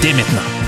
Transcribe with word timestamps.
dès 0.00 0.12
maintenant. 0.12 0.67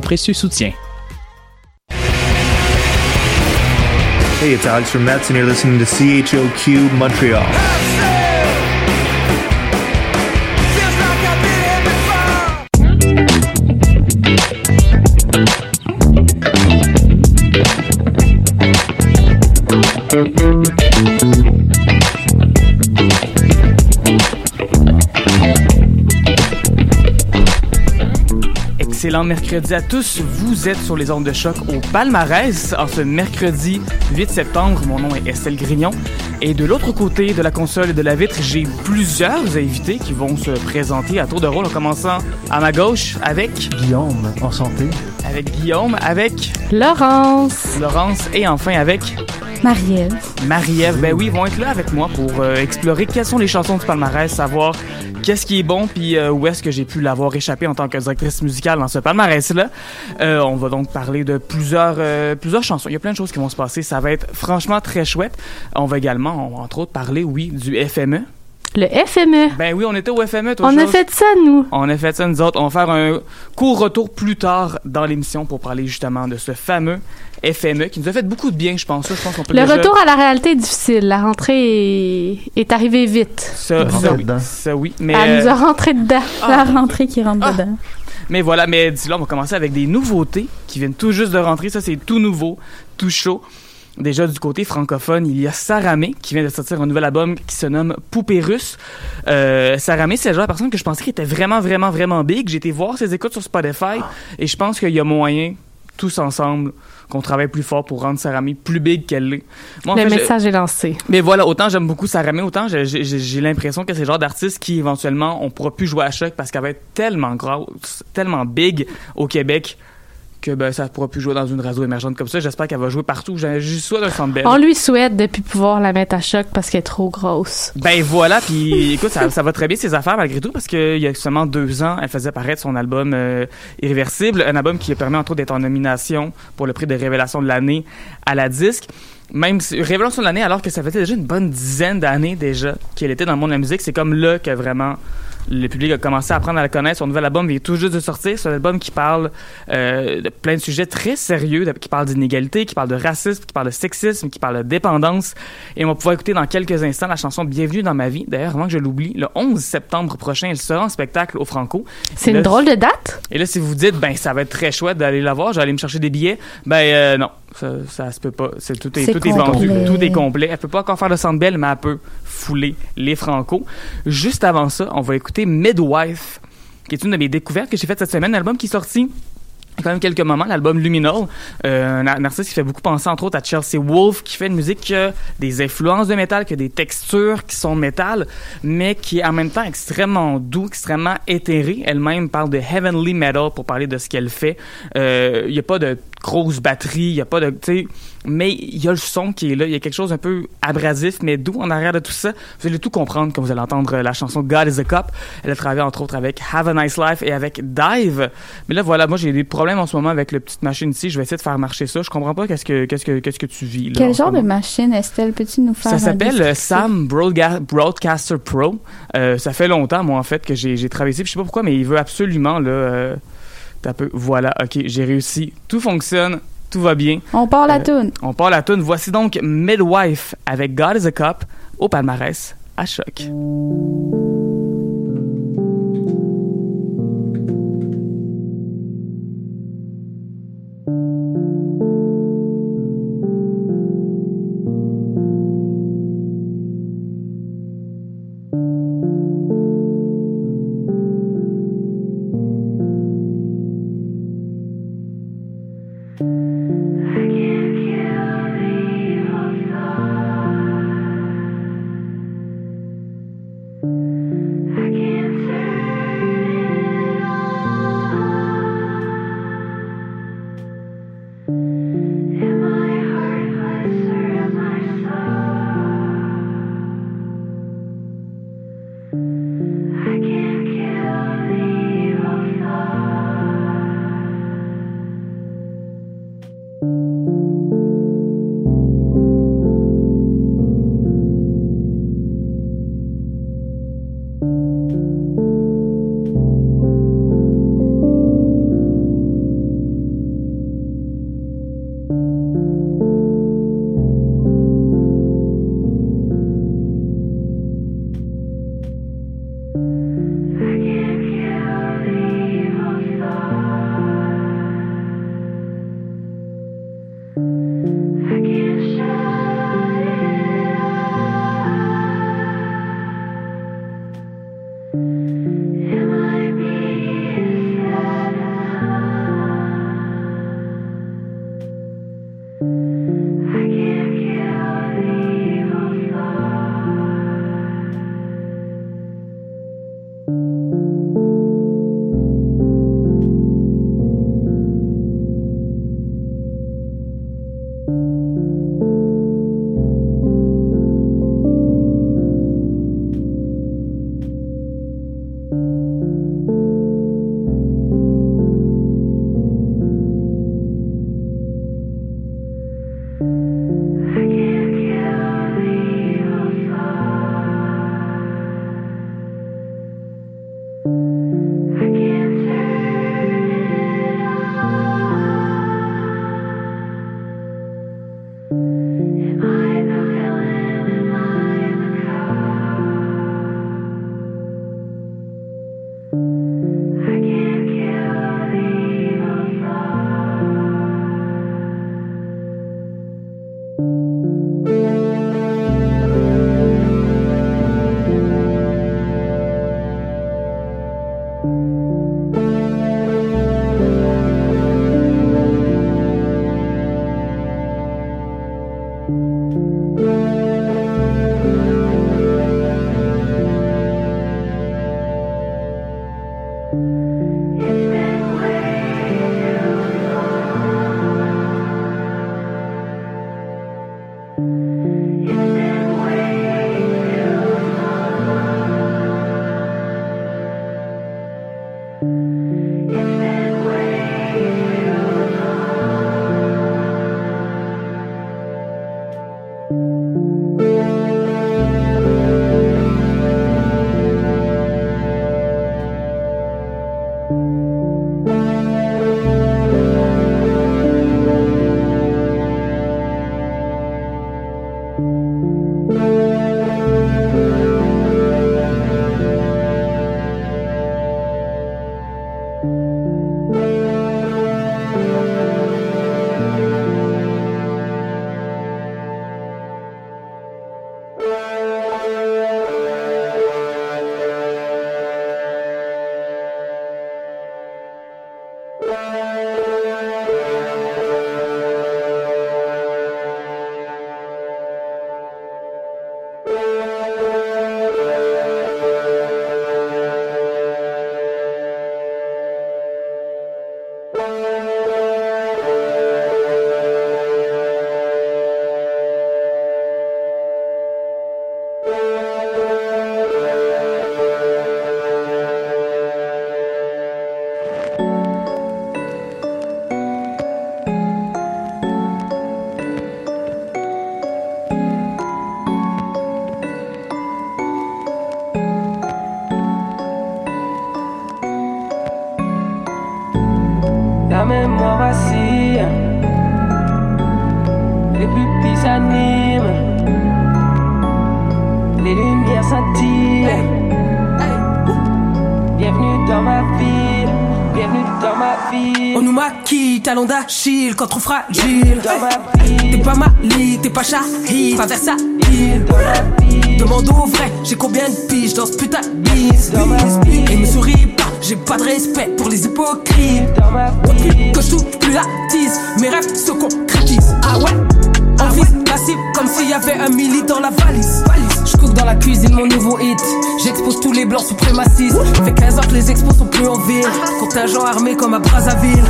précieux 0.00 0.34
soutien. 0.34 0.72
Hey, 4.40 4.52
it's 4.52 4.66
Alex 4.66 4.90
from 4.90 5.04
Mets, 5.04 5.30
and 5.30 5.36
you're 5.36 5.46
listening 5.46 5.78
to 5.78 5.84
CHOQ 5.86 6.92
Montreal. 6.98 8.15
Excellent 29.06 29.22
mercredi 29.22 29.72
à 29.72 29.80
tous. 29.80 30.20
Vous 30.20 30.68
êtes 30.68 30.82
sur 30.82 30.96
les 30.96 31.12
ondes 31.12 31.22
de 31.22 31.32
choc 31.32 31.54
au 31.68 31.78
palmarès 31.92 32.74
en 32.76 32.88
ce 32.88 33.02
mercredi 33.02 33.80
8 34.16 34.28
septembre. 34.28 34.82
Mon 34.88 34.98
nom 34.98 35.14
est 35.14 35.28
Estelle 35.28 35.54
Grignon. 35.54 35.92
Et 36.42 36.54
de 36.54 36.64
l'autre 36.64 36.90
côté 36.90 37.32
de 37.32 37.40
la 37.40 37.52
console 37.52 37.90
et 37.90 37.92
de 37.92 38.02
la 38.02 38.16
vitre, 38.16 38.34
j'ai 38.40 38.64
plusieurs 38.82 39.56
invités 39.56 39.98
qui 39.98 40.12
vont 40.12 40.36
se 40.36 40.50
présenter 40.50 41.20
à 41.20 41.28
tour 41.28 41.40
de 41.40 41.46
rôle 41.46 41.66
en 41.66 41.68
commençant 41.68 42.18
à 42.50 42.58
ma 42.58 42.72
gauche 42.72 43.16
avec 43.22 43.52
Guillaume, 43.76 44.32
enchanté. 44.42 44.90
avec 45.24 45.52
Guillaume, 45.52 45.96
avec 46.00 46.50
Laurence. 46.72 47.78
Laurence 47.80 48.28
et 48.34 48.48
enfin 48.48 48.72
avec 48.72 49.02
Marie-Ève. 49.62 50.16
Marie-Ève. 50.48 51.00
Ben 51.00 51.12
oui, 51.12 51.26
ils 51.26 51.32
vont 51.32 51.46
être 51.46 51.58
là 51.58 51.70
avec 51.70 51.92
moi 51.92 52.08
pour 52.12 52.40
euh, 52.40 52.56
explorer 52.56 53.06
quelles 53.06 53.24
sont 53.24 53.38
les 53.38 53.46
chansons 53.46 53.78
du 53.78 53.86
palmarès, 53.86 54.32
savoir 54.32 54.74
qu'est-ce 55.26 55.44
qui 55.44 55.58
est 55.58 55.64
bon, 55.64 55.88
puis 55.88 56.16
euh, 56.16 56.30
où 56.30 56.46
est-ce 56.46 56.62
que 56.62 56.70
j'ai 56.70 56.84
pu 56.84 57.00
l'avoir 57.00 57.34
échappé 57.34 57.66
en 57.66 57.74
tant 57.74 57.88
que 57.88 57.98
directrice 57.98 58.42
musicale 58.42 58.78
dans 58.78 58.86
ce 58.86 59.00
palmarès-là. 59.00 59.70
Euh, 60.20 60.38
on 60.38 60.54
va 60.54 60.68
donc 60.68 60.92
parler 60.92 61.24
de 61.24 61.36
plusieurs, 61.36 61.96
euh, 61.98 62.36
plusieurs 62.36 62.62
chansons. 62.62 62.88
Il 62.88 62.92
y 62.92 62.96
a 62.96 63.00
plein 63.00 63.10
de 63.10 63.16
choses 63.16 63.32
qui 63.32 63.40
vont 63.40 63.48
se 63.48 63.56
passer. 63.56 63.82
Ça 63.82 63.98
va 63.98 64.12
être 64.12 64.28
franchement 64.32 64.80
très 64.80 65.04
chouette. 65.04 65.36
On 65.74 65.86
va 65.86 65.98
également, 65.98 66.54
entre 66.60 66.78
autres 66.78 66.92
parler, 66.92 67.24
oui, 67.24 67.48
du 67.48 67.76
FME. 67.88 68.20
Le 68.78 68.86
FME. 69.06 69.56
Ben 69.56 69.74
oui, 69.74 69.84
on 69.88 69.94
était 69.94 70.10
au 70.10 70.24
FME. 70.26 70.54
toi, 70.54 70.68
On 70.70 70.76
a 70.78 70.86
fait 70.86 71.10
ça, 71.10 71.24
nous. 71.44 71.66
On 71.72 71.88
a 71.88 71.96
fait 71.96 72.14
ça, 72.14 72.26
nous 72.26 72.42
autres. 72.42 72.60
On 72.60 72.68
va 72.68 72.70
faire 72.84 72.90
un 72.90 73.20
court 73.54 73.78
retour 73.78 74.10
plus 74.10 74.36
tard 74.36 74.78
dans 74.84 75.06
l'émission 75.06 75.46
pour 75.46 75.60
parler 75.60 75.86
justement 75.86 76.28
de 76.28 76.36
ce 76.36 76.52
fameux 76.52 76.98
FME 77.42 77.86
qui 77.88 78.00
nous 78.00 78.08
a 78.08 78.12
fait 78.12 78.22
beaucoup 78.26 78.50
de 78.50 78.56
bien, 78.56 78.76
je 78.76 78.84
pense. 78.84 79.06
Ça, 79.06 79.14
je 79.14 79.22
pense 79.22 79.34
qu'on 79.36 79.44
peut 79.44 79.54
Le 79.54 79.62
déjà- 79.62 79.76
retour 79.76 79.96
à 79.98 80.04
la 80.04 80.14
réalité 80.14 80.50
est 80.50 80.56
difficile. 80.56 81.08
La 81.08 81.22
rentrée 81.22 82.32
est, 82.32 82.38
est 82.56 82.72
arrivée 82.72 83.06
vite. 83.06 83.40
Ça, 83.56 83.84
oui. 84.14 84.26
Ça, 84.40 84.76
oui. 84.76 84.92
Mais, 85.00 85.14
Elle 85.14 85.40
nous 85.40 85.46
euh, 85.46 85.52
a 85.52 85.54
rentré 85.54 85.94
dedans. 85.94 86.22
La 86.46 86.64
rentrée 86.64 87.06
qui 87.06 87.22
rentre 87.22 87.46
Ah. 87.46 87.52
dedans. 87.52 87.78
mais 88.28 88.42
voilà, 88.42 88.66
mais 88.66 88.90
d'ici 88.90 89.08
là, 89.08 89.16
on 89.16 89.20
va 89.20 89.26
commencer 89.26 89.54
avec 89.54 89.72
des 89.72 89.86
nouveautés 89.86 90.48
qui 90.66 90.80
viennent 90.80 90.94
tout 90.94 91.12
juste 91.12 91.32
de 91.32 91.38
rentrer. 91.38 91.70
Ça, 91.70 91.80
c'est 91.80 91.96
tout 91.96 92.18
nouveau, 92.18 92.58
tout 92.98 93.08
chaud. 93.10 93.40
Déjà 93.98 94.26
du 94.26 94.38
côté 94.38 94.64
francophone, 94.64 95.26
il 95.26 95.40
y 95.40 95.46
a 95.46 95.52
Saramé 95.52 96.14
qui 96.20 96.34
vient 96.34 96.44
de 96.44 96.48
sortir 96.50 96.82
un 96.82 96.86
nouvel 96.86 97.04
album 97.04 97.34
qui 97.46 97.54
se 97.56 97.66
nomme 97.66 97.96
Poupée 98.10 98.40
russe. 98.40 98.76
Euh, 99.26 99.78
Saramé, 99.78 100.16
c'est 100.18 100.28
le 100.30 100.34
genre 100.34 100.44
de 100.44 100.48
personne 100.48 100.68
que 100.70 100.76
je 100.76 100.84
pensais 100.84 101.02
qu'il 101.02 101.12
était 101.12 101.24
vraiment, 101.24 101.60
vraiment, 101.60 101.90
vraiment 101.90 102.22
big. 102.22 102.48
J'ai 102.48 102.58
été 102.58 102.70
voir 102.72 102.98
ses 102.98 103.14
écoutes 103.14 103.32
sur 103.32 103.42
Spotify 103.42 104.00
et 104.38 104.46
je 104.46 104.56
pense 104.56 104.78
qu'il 104.80 104.90
y 104.90 105.00
a 105.00 105.04
moyen, 105.04 105.54
tous 105.96 106.18
ensemble, 106.18 106.72
qu'on 107.08 107.22
travaille 107.22 107.48
plus 107.48 107.62
fort 107.62 107.86
pour 107.86 108.02
rendre 108.02 108.18
Saramé 108.18 108.52
plus 108.54 108.80
big 108.80 109.06
qu'elle 109.06 109.30
l'est. 109.30 109.44
Moi, 109.86 109.94
en 109.94 109.96
Le 109.96 110.02
fait, 110.02 110.10
je- 110.10 110.20
message 110.20 110.44
est 110.44 110.50
lancé. 110.50 110.98
mais 111.08 111.22
voilà, 111.22 111.46
autant 111.46 111.70
j'aime 111.70 111.86
beaucoup 111.86 112.06
Saramé, 112.06 112.42
autant 112.42 112.66
j'ai 112.68 113.40
l'impression 113.40 113.86
que 113.86 113.94
c'est 113.94 114.00
le 114.00 114.06
genre 114.06 114.18
d'artiste 114.18 114.58
qui 114.58 114.78
éventuellement 114.78 115.42
on 115.42 115.48
pourra 115.48 115.74
plus 115.74 115.86
jouer 115.86 116.04
à 116.04 116.10
choc 116.10 116.34
parce 116.36 116.50
qu'elle 116.50 116.60
va 116.62 116.70
être 116.70 116.82
tellement 116.92 117.34
grosse, 117.34 118.02
tellement 118.12 118.44
big 118.44 118.86
au 119.14 119.26
Québec 119.26 119.78
que 120.46 120.54
ben 120.54 120.72
ça 120.72 120.88
pourra 120.88 121.08
plus 121.08 121.20
jouer 121.20 121.34
dans 121.34 121.46
une 121.46 121.60
radio 121.60 121.82
émergente 121.82 122.16
comme 122.16 122.28
ça. 122.28 122.38
J'espère 122.38 122.68
qu'elle 122.68 122.78
va 122.78 122.88
jouer 122.88 123.02
partout. 123.02 123.36
Juste 123.36 123.86
soit 123.86 124.00
d'un 124.00 124.10
centre 124.10 124.32
belle. 124.32 124.46
On 124.46 124.56
lui 124.56 124.76
souhaite 124.76 125.16
depuis 125.16 125.42
pouvoir 125.42 125.80
la 125.80 125.92
mettre 125.92 126.14
à 126.14 126.20
choc 126.20 126.46
parce 126.52 126.70
qu'elle 126.70 126.80
est 126.80 126.82
trop 126.82 127.10
grosse. 127.10 127.72
Ben 127.74 128.00
voilà, 128.02 128.40
puis 128.40 128.92
écoute, 128.94 129.10
ça, 129.10 129.28
ça 129.28 129.42
va 129.42 129.52
très 129.52 129.66
bien 129.66 129.76
ses 129.76 129.94
affaires 129.94 130.16
malgré 130.16 130.40
tout 130.40 130.52
parce 130.52 130.68
qu'il 130.68 130.98
y 130.98 131.06
a 131.08 131.14
seulement 131.14 131.46
deux 131.46 131.82
ans, 131.82 131.96
elle 132.00 132.08
faisait 132.08 132.30
paraître 132.30 132.62
son 132.62 132.76
album 132.76 133.12
euh, 133.12 133.46
Irréversible, 133.82 134.44
un 134.46 134.54
album 134.54 134.78
qui 134.78 134.92
a 134.92 134.94
permis 134.94 135.16
entre 135.16 135.32
autres 135.32 135.38
d'être 135.38 135.50
en 135.50 135.58
nomination 135.58 136.32
pour 136.56 136.66
le 136.68 136.72
prix 136.72 136.86
de 136.86 136.94
révélation 136.94 137.42
de 137.42 137.48
l'année 137.48 137.84
à 138.24 138.36
la 138.36 138.48
disque. 138.48 138.84
Même 139.32 139.60
si, 139.60 139.82
révélation 139.82 140.22
de 140.22 140.26
l'année 140.26 140.42
alors 140.42 140.62
que 140.62 140.70
ça 140.70 140.84
faisait 140.84 141.00
déjà 141.00 141.14
une 141.14 141.24
bonne 141.26 141.50
dizaine 141.50 141.98
d'années 141.98 142.36
déjà 142.36 142.76
qu'elle 142.94 143.10
était 143.10 143.24
dans 143.24 143.32
le 143.32 143.38
monde 143.38 143.50
de 143.50 143.54
la 143.54 143.58
musique, 143.58 143.80
c'est 143.80 143.92
comme 143.92 144.14
là 144.14 144.38
que 144.38 144.52
vraiment 144.52 144.94
le 145.50 145.68
public 145.68 145.92
a 145.92 145.98
commencé 145.98 146.32
à 146.32 146.36
apprendre 146.36 146.58
à 146.58 146.62
la 146.62 146.68
connaître. 146.68 146.98
Son 146.98 147.06
nouvel 147.06 147.24
album 147.24 147.46
vient 147.48 147.58
tout 147.58 147.76
juste 147.76 147.94
de 147.94 148.00
sortir. 148.00 148.38
C'est 148.38 148.48
un 148.48 148.52
album 148.54 148.78
qui 148.78 148.90
parle 148.90 149.30
euh, 149.70 150.20
de 150.20 150.28
plein 150.28 150.54
de 150.54 150.60
sujets 150.60 150.86
très 150.86 151.16
sérieux, 151.16 151.64
de- 151.64 151.72
qui 151.72 151.88
parle 151.88 152.06
d'inégalité, 152.06 152.66
qui 152.66 152.74
parle 152.74 152.88
de 152.88 152.94
racisme, 152.96 153.44
qui 153.44 153.52
parle 153.52 153.66
de 153.66 153.72
sexisme, 153.72 154.28
qui 154.28 154.38
parle 154.38 154.58
de 154.58 154.62
dépendance. 154.62 155.34
Et 155.76 155.84
on 155.84 155.88
va 155.88 155.94
pouvoir 155.94 156.14
écouter 156.14 156.32
dans 156.34 156.46
quelques 156.46 156.82
instants 156.82 157.06
la 157.06 157.16
chanson 157.16 157.44
Bienvenue 157.44 157.82
dans 157.82 157.94
ma 157.94 158.08
vie. 158.08 158.24
D'ailleurs, 158.28 158.54
avant 158.56 158.64
que 158.66 158.72
je 158.72 158.78
l'oublie, 158.78 159.12
le 159.14 159.28
11 159.34 159.60
septembre 159.60 160.16
prochain, 160.16 160.48
elle 160.50 160.56
sera 160.58 160.84
en 160.84 160.88
spectacle 160.88 161.38
au 161.38 161.44
Franco. 161.44 161.84
C'est 162.16 162.30
une 162.30 162.36
là, 162.38 162.42
drôle 162.42 162.64
de 162.64 162.74
date? 162.74 163.22
Et 163.30 163.38
là, 163.38 163.46
si 163.46 163.58
vous 163.58 163.74
dites, 163.74 163.94
ben, 163.96 164.16
ça 164.16 164.32
va 164.32 164.42
être 164.42 164.50
très 164.50 164.72
chouette 164.72 164.98
d'aller 164.98 165.20
la 165.20 165.32
voir, 165.32 165.56
aller 165.58 165.72
me 165.72 165.78
chercher 165.78 165.98
des 165.98 166.10
billets, 166.10 166.38
ben, 166.64 166.76
euh, 166.76 167.16
non, 167.18 167.30
ça, 167.58 167.72
ça 167.88 168.12
se 168.12 168.20
peut 168.20 168.30
pas. 168.30 168.50
C'est, 168.58 168.78
tout 168.78 168.96
est, 168.98 169.12
tout 169.12 169.26
est 169.26 169.32
vendu, 169.32 169.70
tout 169.86 170.02
est 170.02 170.12
complet. 170.12 170.48
Elle 170.50 170.58
peut 170.58 170.68
pas 170.68 170.80
encore 170.80 170.98
faire 170.98 171.08
le 171.08 171.16
centre 171.16 171.38
belle, 171.38 171.58
mais 171.58 171.68
elle 171.68 171.76
peut 171.76 171.98
fouler 172.24 172.74
les 172.96 173.16
Franco. 173.16 173.64
Juste 174.04 174.44
avant 174.44 174.68
ça, 174.68 174.88
on 174.92 175.00
va 175.00 175.16
écouter 175.16 175.46
Midwife 175.46 176.40
qui 176.88 176.94
est 176.94 177.04
une 177.04 177.10
de 177.10 177.16
mes 177.16 177.28
découvertes 177.28 177.70
que 177.70 177.76
j'ai 177.76 177.86
faites 177.86 177.98
cette 177.98 178.12
semaine, 178.12 178.32
un 178.34 178.38
album 178.38 178.56
qui 178.56 178.66
est 178.66 178.70
sorti 178.70 179.10
il 179.76 179.80
y 179.80 179.82
a 179.82 179.84
quand 179.84 179.90
même 179.90 180.00
quelques 180.00 180.20
moments, 180.20 180.46
l'album 180.46 180.78
Luminal, 180.78 181.26
euh, 181.66 182.00
un 182.00 182.24
artiste 182.24 182.48
qui 182.48 182.54
fait 182.54 182.62
beaucoup 182.62 182.80
penser 182.80 183.10
entre 183.10 183.24
autres 183.24 183.36
à 183.36 183.42
Chelsea 183.42 183.78
Wolf, 183.78 184.22
qui 184.22 184.38
fait 184.38 184.46
une 184.46 184.54
musique 184.54 184.80
qui 184.80 184.94
a 184.94 185.12
des 185.38 185.60
influences 185.60 186.08
de 186.08 186.14
métal, 186.14 186.46
qui 186.46 186.54
a 186.54 186.56
des 186.56 186.70
textures 186.70 187.44
qui 187.44 187.56
sont 187.56 187.74
métal, 187.74 188.26
mais 188.62 188.94
qui 188.94 189.18
est 189.18 189.24
en 189.24 189.34
même 189.34 189.50
temps 189.50 189.64
extrêmement 189.64 190.38
doux, 190.38 190.66
extrêmement 190.66 191.16
éthéré. 191.26 191.82
Elle-même 191.84 192.30
parle 192.30 192.48
de 192.48 192.56
heavenly 192.56 193.12
metal 193.12 193.50
pour 193.54 193.66
parler 193.66 193.86
de 193.86 193.98
ce 193.98 194.08
qu'elle 194.08 194.30
fait. 194.30 194.56
Euh, 194.96 195.44
il 195.46 195.52
n'y 195.52 195.58
a 195.58 195.62
pas 195.62 195.78
de 195.78 195.98
grosse 196.22 196.60
batterie, 196.60 197.02
il 197.10 197.14
n'y 197.14 197.20
a 197.20 197.24
pas 197.24 197.40
de, 197.40 197.54
mais 198.24 198.52
il 198.52 198.82
y 198.84 198.88
a 198.88 198.90
le 198.90 198.96
son 198.96 199.32
qui 199.32 199.52
est 199.52 199.54
là, 199.54 199.66
il 199.66 199.70
y 199.70 199.74
a 199.76 199.78
quelque 199.80 199.94
chose 199.94 200.12
un 200.12 200.18
peu 200.18 200.46
abrasif, 200.60 201.18
mais 201.22 201.36
doux 201.36 201.60
en 201.60 201.70
arrière 201.70 201.92
de 201.92 202.00
tout 202.00 202.10
ça. 202.12 202.32
Vous 202.60 202.66
allez 202.66 202.78
tout 202.80 202.90
comprendre 202.90 203.32
quand 203.32 203.40
vous 203.42 203.52
allez 203.52 203.60
entendre 203.60 203.96
la 203.98 204.12
chanson 204.12 204.42
God 204.42 204.66
is 204.68 204.80
a 204.80 204.84
Cup. 204.84 205.06
Elle 205.44 205.52
a 205.52 205.56
travaillé 205.56 205.82
entre 205.82 206.02
autres 206.02 206.16
avec 206.16 206.40
Have 206.52 206.68
a 206.68 206.74
Nice 206.74 206.98
Life 206.98 207.22
et 207.22 207.32
avec 207.32 207.60
Dive. 207.62 208.30
Mais 208.68 208.74
là, 208.74 208.82
voilà, 208.82 209.06
moi 209.06 209.16
j'ai 209.16 209.32
des 209.32 209.44
problèmes 209.44 209.78
en 209.78 209.86
ce 209.86 209.94
moment 209.96 210.08
avec 210.08 210.32
la 210.32 210.40
petite 210.40 210.62
machine 210.62 210.90
ici. 210.90 211.10
Je 211.10 211.18
vais 211.18 211.22
essayer 211.22 211.36
de 211.36 211.42
faire 211.42 211.58
marcher 211.58 211.86
ça. 211.86 212.02
Je 212.02 212.10
comprends 212.10 212.34
pas 212.34 212.48
qu'est-ce 212.48 212.64
que 212.64 212.86
qu'est-ce 212.86 213.04
que 213.04 213.20
qu'est-ce 213.20 213.38
que 213.38 213.46
tu 213.46 213.64
vis. 213.64 213.90
Là, 213.90 213.94
Quel 213.96 214.14
genre 214.14 214.32
de 214.32 214.40
machine, 214.40 214.92
Estelle? 214.92 215.32
Peux-tu 215.32 215.60
nous 215.60 215.74
faire 215.74 215.92
Ça 215.92 215.98
s'appelle 215.98 216.42
euh? 216.42 216.54
Sam 216.54 217.06
Broadga- 217.06 217.60
Broadcaster 217.60 218.38
Pro. 218.38 218.76
Euh, 219.16 219.38
ça 219.38 219.52
fait 219.52 219.68
longtemps, 219.68 220.02
moi, 220.02 220.18
en 220.18 220.22
fait, 220.24 220.44
que 220.44 220.54
j'ai 220.54 220.88
travaillé 220.88 221.12
ici. 221.14 221.22
Je 221.24 221.30
sais 221.30 221.38
pas 221.38 221.44
pourquoi, 221.44 221.62
mais 221.62 221.76
il 221.76 221.84
veut 221.84 221.98
absolument, 221.98 222.58
là... 222.58 222.70
Euh, 222.70 223.16
peu, 223.94 224.08
voilà, 224.12 224.52
OK, 224.62 224.78
j'ai 224.86 225.04
réussi. 225.04 225.52
Tout 225.68 225.80
fonctionne, 225.80 226.40
tout 226.70 226.80
va 226.80 226.94
bien. 226.94 227.20
On 227.32 227.46
part 227.46 227.66
la 227.66 227.76
Euh, 227.76 227.82
toune. 227.82 228.10
On 228.22 228.32
part 228.32 228.50
la 228.50 228.62
tune. 228.62 228.80
Voici 228.80 229.10
donc 229.10 229.38
Midwife 229.42 230.34
avec 230.44 230.74
God 230.74 230.96
is 231.00 231.06
a 231.06 231.12
Cup 231.12 231.44
au 231.78 231.88
palmarès 231.88 232.56
à 232.76 232.84
choc. 232.86 233.28
Ma. 538.70 539.16
On 539.16 539.22
nous 539.22 539.32
maquille, 539.32 540.00
talons 540.00 540.24
d'Achille, 540.24 540.94
quand 540.94 541.06
trop 541.06 541.20
fragile. 541.20 542.00
T'es 542.90 542.98
pas 542.98 543.14
Mali, 543.14 543.78
t'es 543.82 543.90
pas 543.90 544.02
Shahid, 544.02 544.76
ma 544.76 544.86
ville, 545.48 545.84
Demande 546.78 547.08
au 547.08 547.26
vrai, 547.26 547.50
j'ai 547.64 547.76
combien 547.76 548.08
de 548.08 548.28
piges 548.28 548.54
dans 548.54 548.66
ce 548.66 548.76
putain 548.76 549.00
de 549.00 549.30
bise. 549.30 549.72
Et 550.50 550.56
me 550.56 550.66
souris 550.66 551.06
pas, 551.16 551.24
j'ai 551.40 551.56
pas 551.56 551.76
de 551.78 551.84
respect 551.84 552.30
pour 552.36 552.48
les 552.48 552.64
hypocrites. 552.66 553.42
Depuis 554.06 554.52
que 554.52 554.60
je 554.60 554.70
touche 554.70 554.98
plus 555.00 555.12
la 555.12 555.22
tise, 555.48 555.80
mes 556.00 556.08
rêves 556.08 556.34
se 556.34 556.52
concrétisent. 556.52 557.34
Ah 557.42 557.58
ouais? 557.58 557.95
Vise 558.54 558.74
la 558.86 558.96
cible 558.96 559.20
comme 559.34 559.46
s'il 559.46 559.68
y 559.68 559.72
avait 559.72 559.94
un 559.94 560.08
milli 560.08 560.42
dans 560.42 560.60
la 560.60 560.70
valise. 560.70 561.24
Je 561.64 561.76
cook 561.76 561.92
dans 561.94 562.04
la 562.04 562.14
cuisine 562.14 562.54
mon 562.54 562.66
nouveau 562.66 562.98
hit. 562.98 563.20
J'expose 563.62 564.00
tous 564.00 564.12
les 564.12 564.24
blancs 564.24 564.44
suprémacistes. 564.44 565.18
Fait 565.44 565.54
15 565.54 565.78
ans 565.78 565.82
que 565.88 565.94
les 565.94 566.10
expos 566.10 566.36
sont 566.36 566.46
plus 566.46 566.66
en 566.66 566.78
ville. 566.78 567.06
Contingent 567.40 567.84
armé 567.84 568.16
comme 568.16 568.34
à 568.34 568.38
Brazzaville. 568.38 569.04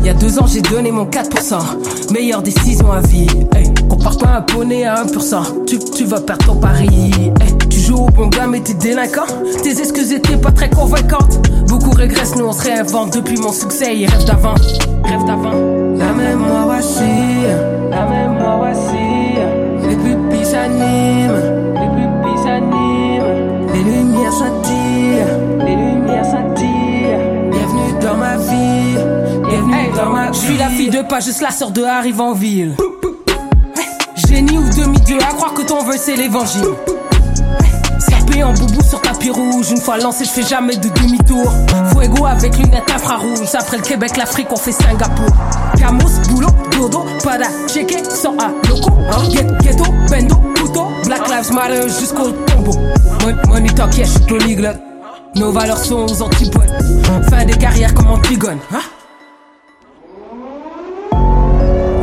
Il 0.00 0.06
y 0.06 0.08
a 0.08 0.14
deux 0.14 0.38
ans, 0.38 0.46
j'ai 0.46 0.62
donné 0.62 0.90
mon 0.90 1.04
4%. 1.04 2.12
Meilleure 2.12 2.42
décision 2.42 2.90
à 2.90 3.00
vie. 3.00 3.28
Hey, 3.54 3.72
compare 3.88 4.18
pas 4.18 4.28
un 4.38 4.42
poney 4.42 4.84
à 4.84 5.04
1%. 5.04 5.64
Tu, 5.66 5.78
tu 5.78 6.04
vas 6.04 6.20
perdre 6.20 6.46
ton 6.46 6.56
pari. 6.56 7.12
Hey, 7.40 7.54
au 7.92 8.06
bon 8.06 8.28
gars, 8.28 8.46
mais 8.46 8.60
t'es 8.60 8.74
délinquant. 8.74 9.26
Tes 9.62 9.78
excuses 9.80 10.12
étaient 10.12 10.36
pas 10.36 10.50
très 10.52 10.70
convaincantes. 10.70 11.48
Beaucoup 11.68 11.90
régressent, 11.90 12.36
nous 12.36 12.46
on 12.46 12.52
se 12.52 12.62
réinvente. 12.62 13.14
Depuis 13.14 13.36
mon 13.38 13.52
succès, 13.52 13.96
ils 13.96 14.06
rêvent 14.06 14.24
d'avant. 14.24 14.54
Rêve 15.04 15.24
d'avant. 15.26 15.52
La 15.96 16.12
mémoire 16.12 16.66
vacille. 16.68 17.48
La 17.90 18.06
mémoire 18.06 18.58
vacille, 18.60 19.38
Les 19.88 19.96
pupilles 19.96 20.44
s'animent. 20.46 21.32
les 21.74 21.88
pupilles 21.88 22.42
s'animent, 22.42 23.72
Les 23.74 23.82
lumières 23.82 24.32
scintillent. 24.32 25.66
les 25.66 25.76
lumières 25.76 26.24
scintillent. 26.24 27.50
Bienvenue 27.50 28.00
dans 28.02 28.16
ma 28.16 28.36
vie. 28.38 28.96
Bienvenue 29.48 29.74
Hey, 29.74 29.90
dans 29.94 30.10
ma 30.10 30.32
je 30.32 30.38
vie. 30.38 30.46
suis 30.46 30.56
la 30.56 30.68
fille 30.68 30.90
de 30.90 31.02
pas 31.02 31.20
juste 31.20 31.42
la 31.42 31.50
sœur 31.50 31.70
de 31.70 31.82
arrive 31.84 32.20
en 32.20 32.32
ville. 32.32 32.74
Génie 34.28 34.56
ou 34.58 34.62
demi-dieu, 34.76 35.18
à 35.20 35.34
croire 35.34 35.52
que 35.54 35.62
ton 35.62 35.82
vœu 35.84 35.94
c'est 35.98 36.16
l'évangile. 36.16 36.62
En 38.40 38.52
boubou 38.54 38.82
sur 38.82 39.00
tapis 39.00 39.30
rouge, 39.30 39.70
une 39.70 39.80
fois 39.80 39.98
lancé, 39.98 40.24
je 40.24 40.30
fais 40.30 40.42
jamais 40.42 40.76
de 40.76 40.88
demi-tour. 40.88 41.52
Fuego 41.92 42.26
avec 42.26 42.56
lunettes 42.56 42.90
infrarouges, 42.92 43.54
après 43.54 43.76
le 43.76 43.82
Québec, 43.82 44.16
l'Afrique, 44.16 44.48
on 44.50 44.56
fait 44.56 44.72
Singapour. 44.72 45.26
Camus, 45.78 46.28
boulot, 46.28 46.48
dodo, 46.72 47.04
pada, 47.22 47.46
checké, 47.68 48.02
sans 48.04 48.32
un 48.32 48.52
loco. 48.68 48.90
Hein? 49.12 49.28
Ghetto, 49.62 49.84
bendo, 50.10 50.34
couteau, 50.60 50.86
Black 51.04 51.28
Lives 51.28 51.52
Matter 51.52 51.88
jusqu'au 51.88 52.30
tombeau. 52.32 52.72
Mon- 53.22 53.52
Money 53.52 53.68
talk, 53.74 53.96
yeah. 53.96 54.74
Nos 55.36 55.52
valeurs 55.52 55.78
sont 55.78 56.06
aux 56.06 56.22
antipodes. 56.22 56.72
Fin 57.30 57.44
des 57.44 57.54
carrières 57.54 57.94
comme 57.94 58.10
Antigone. 58.10 58.58
Hein? 58.74 58.80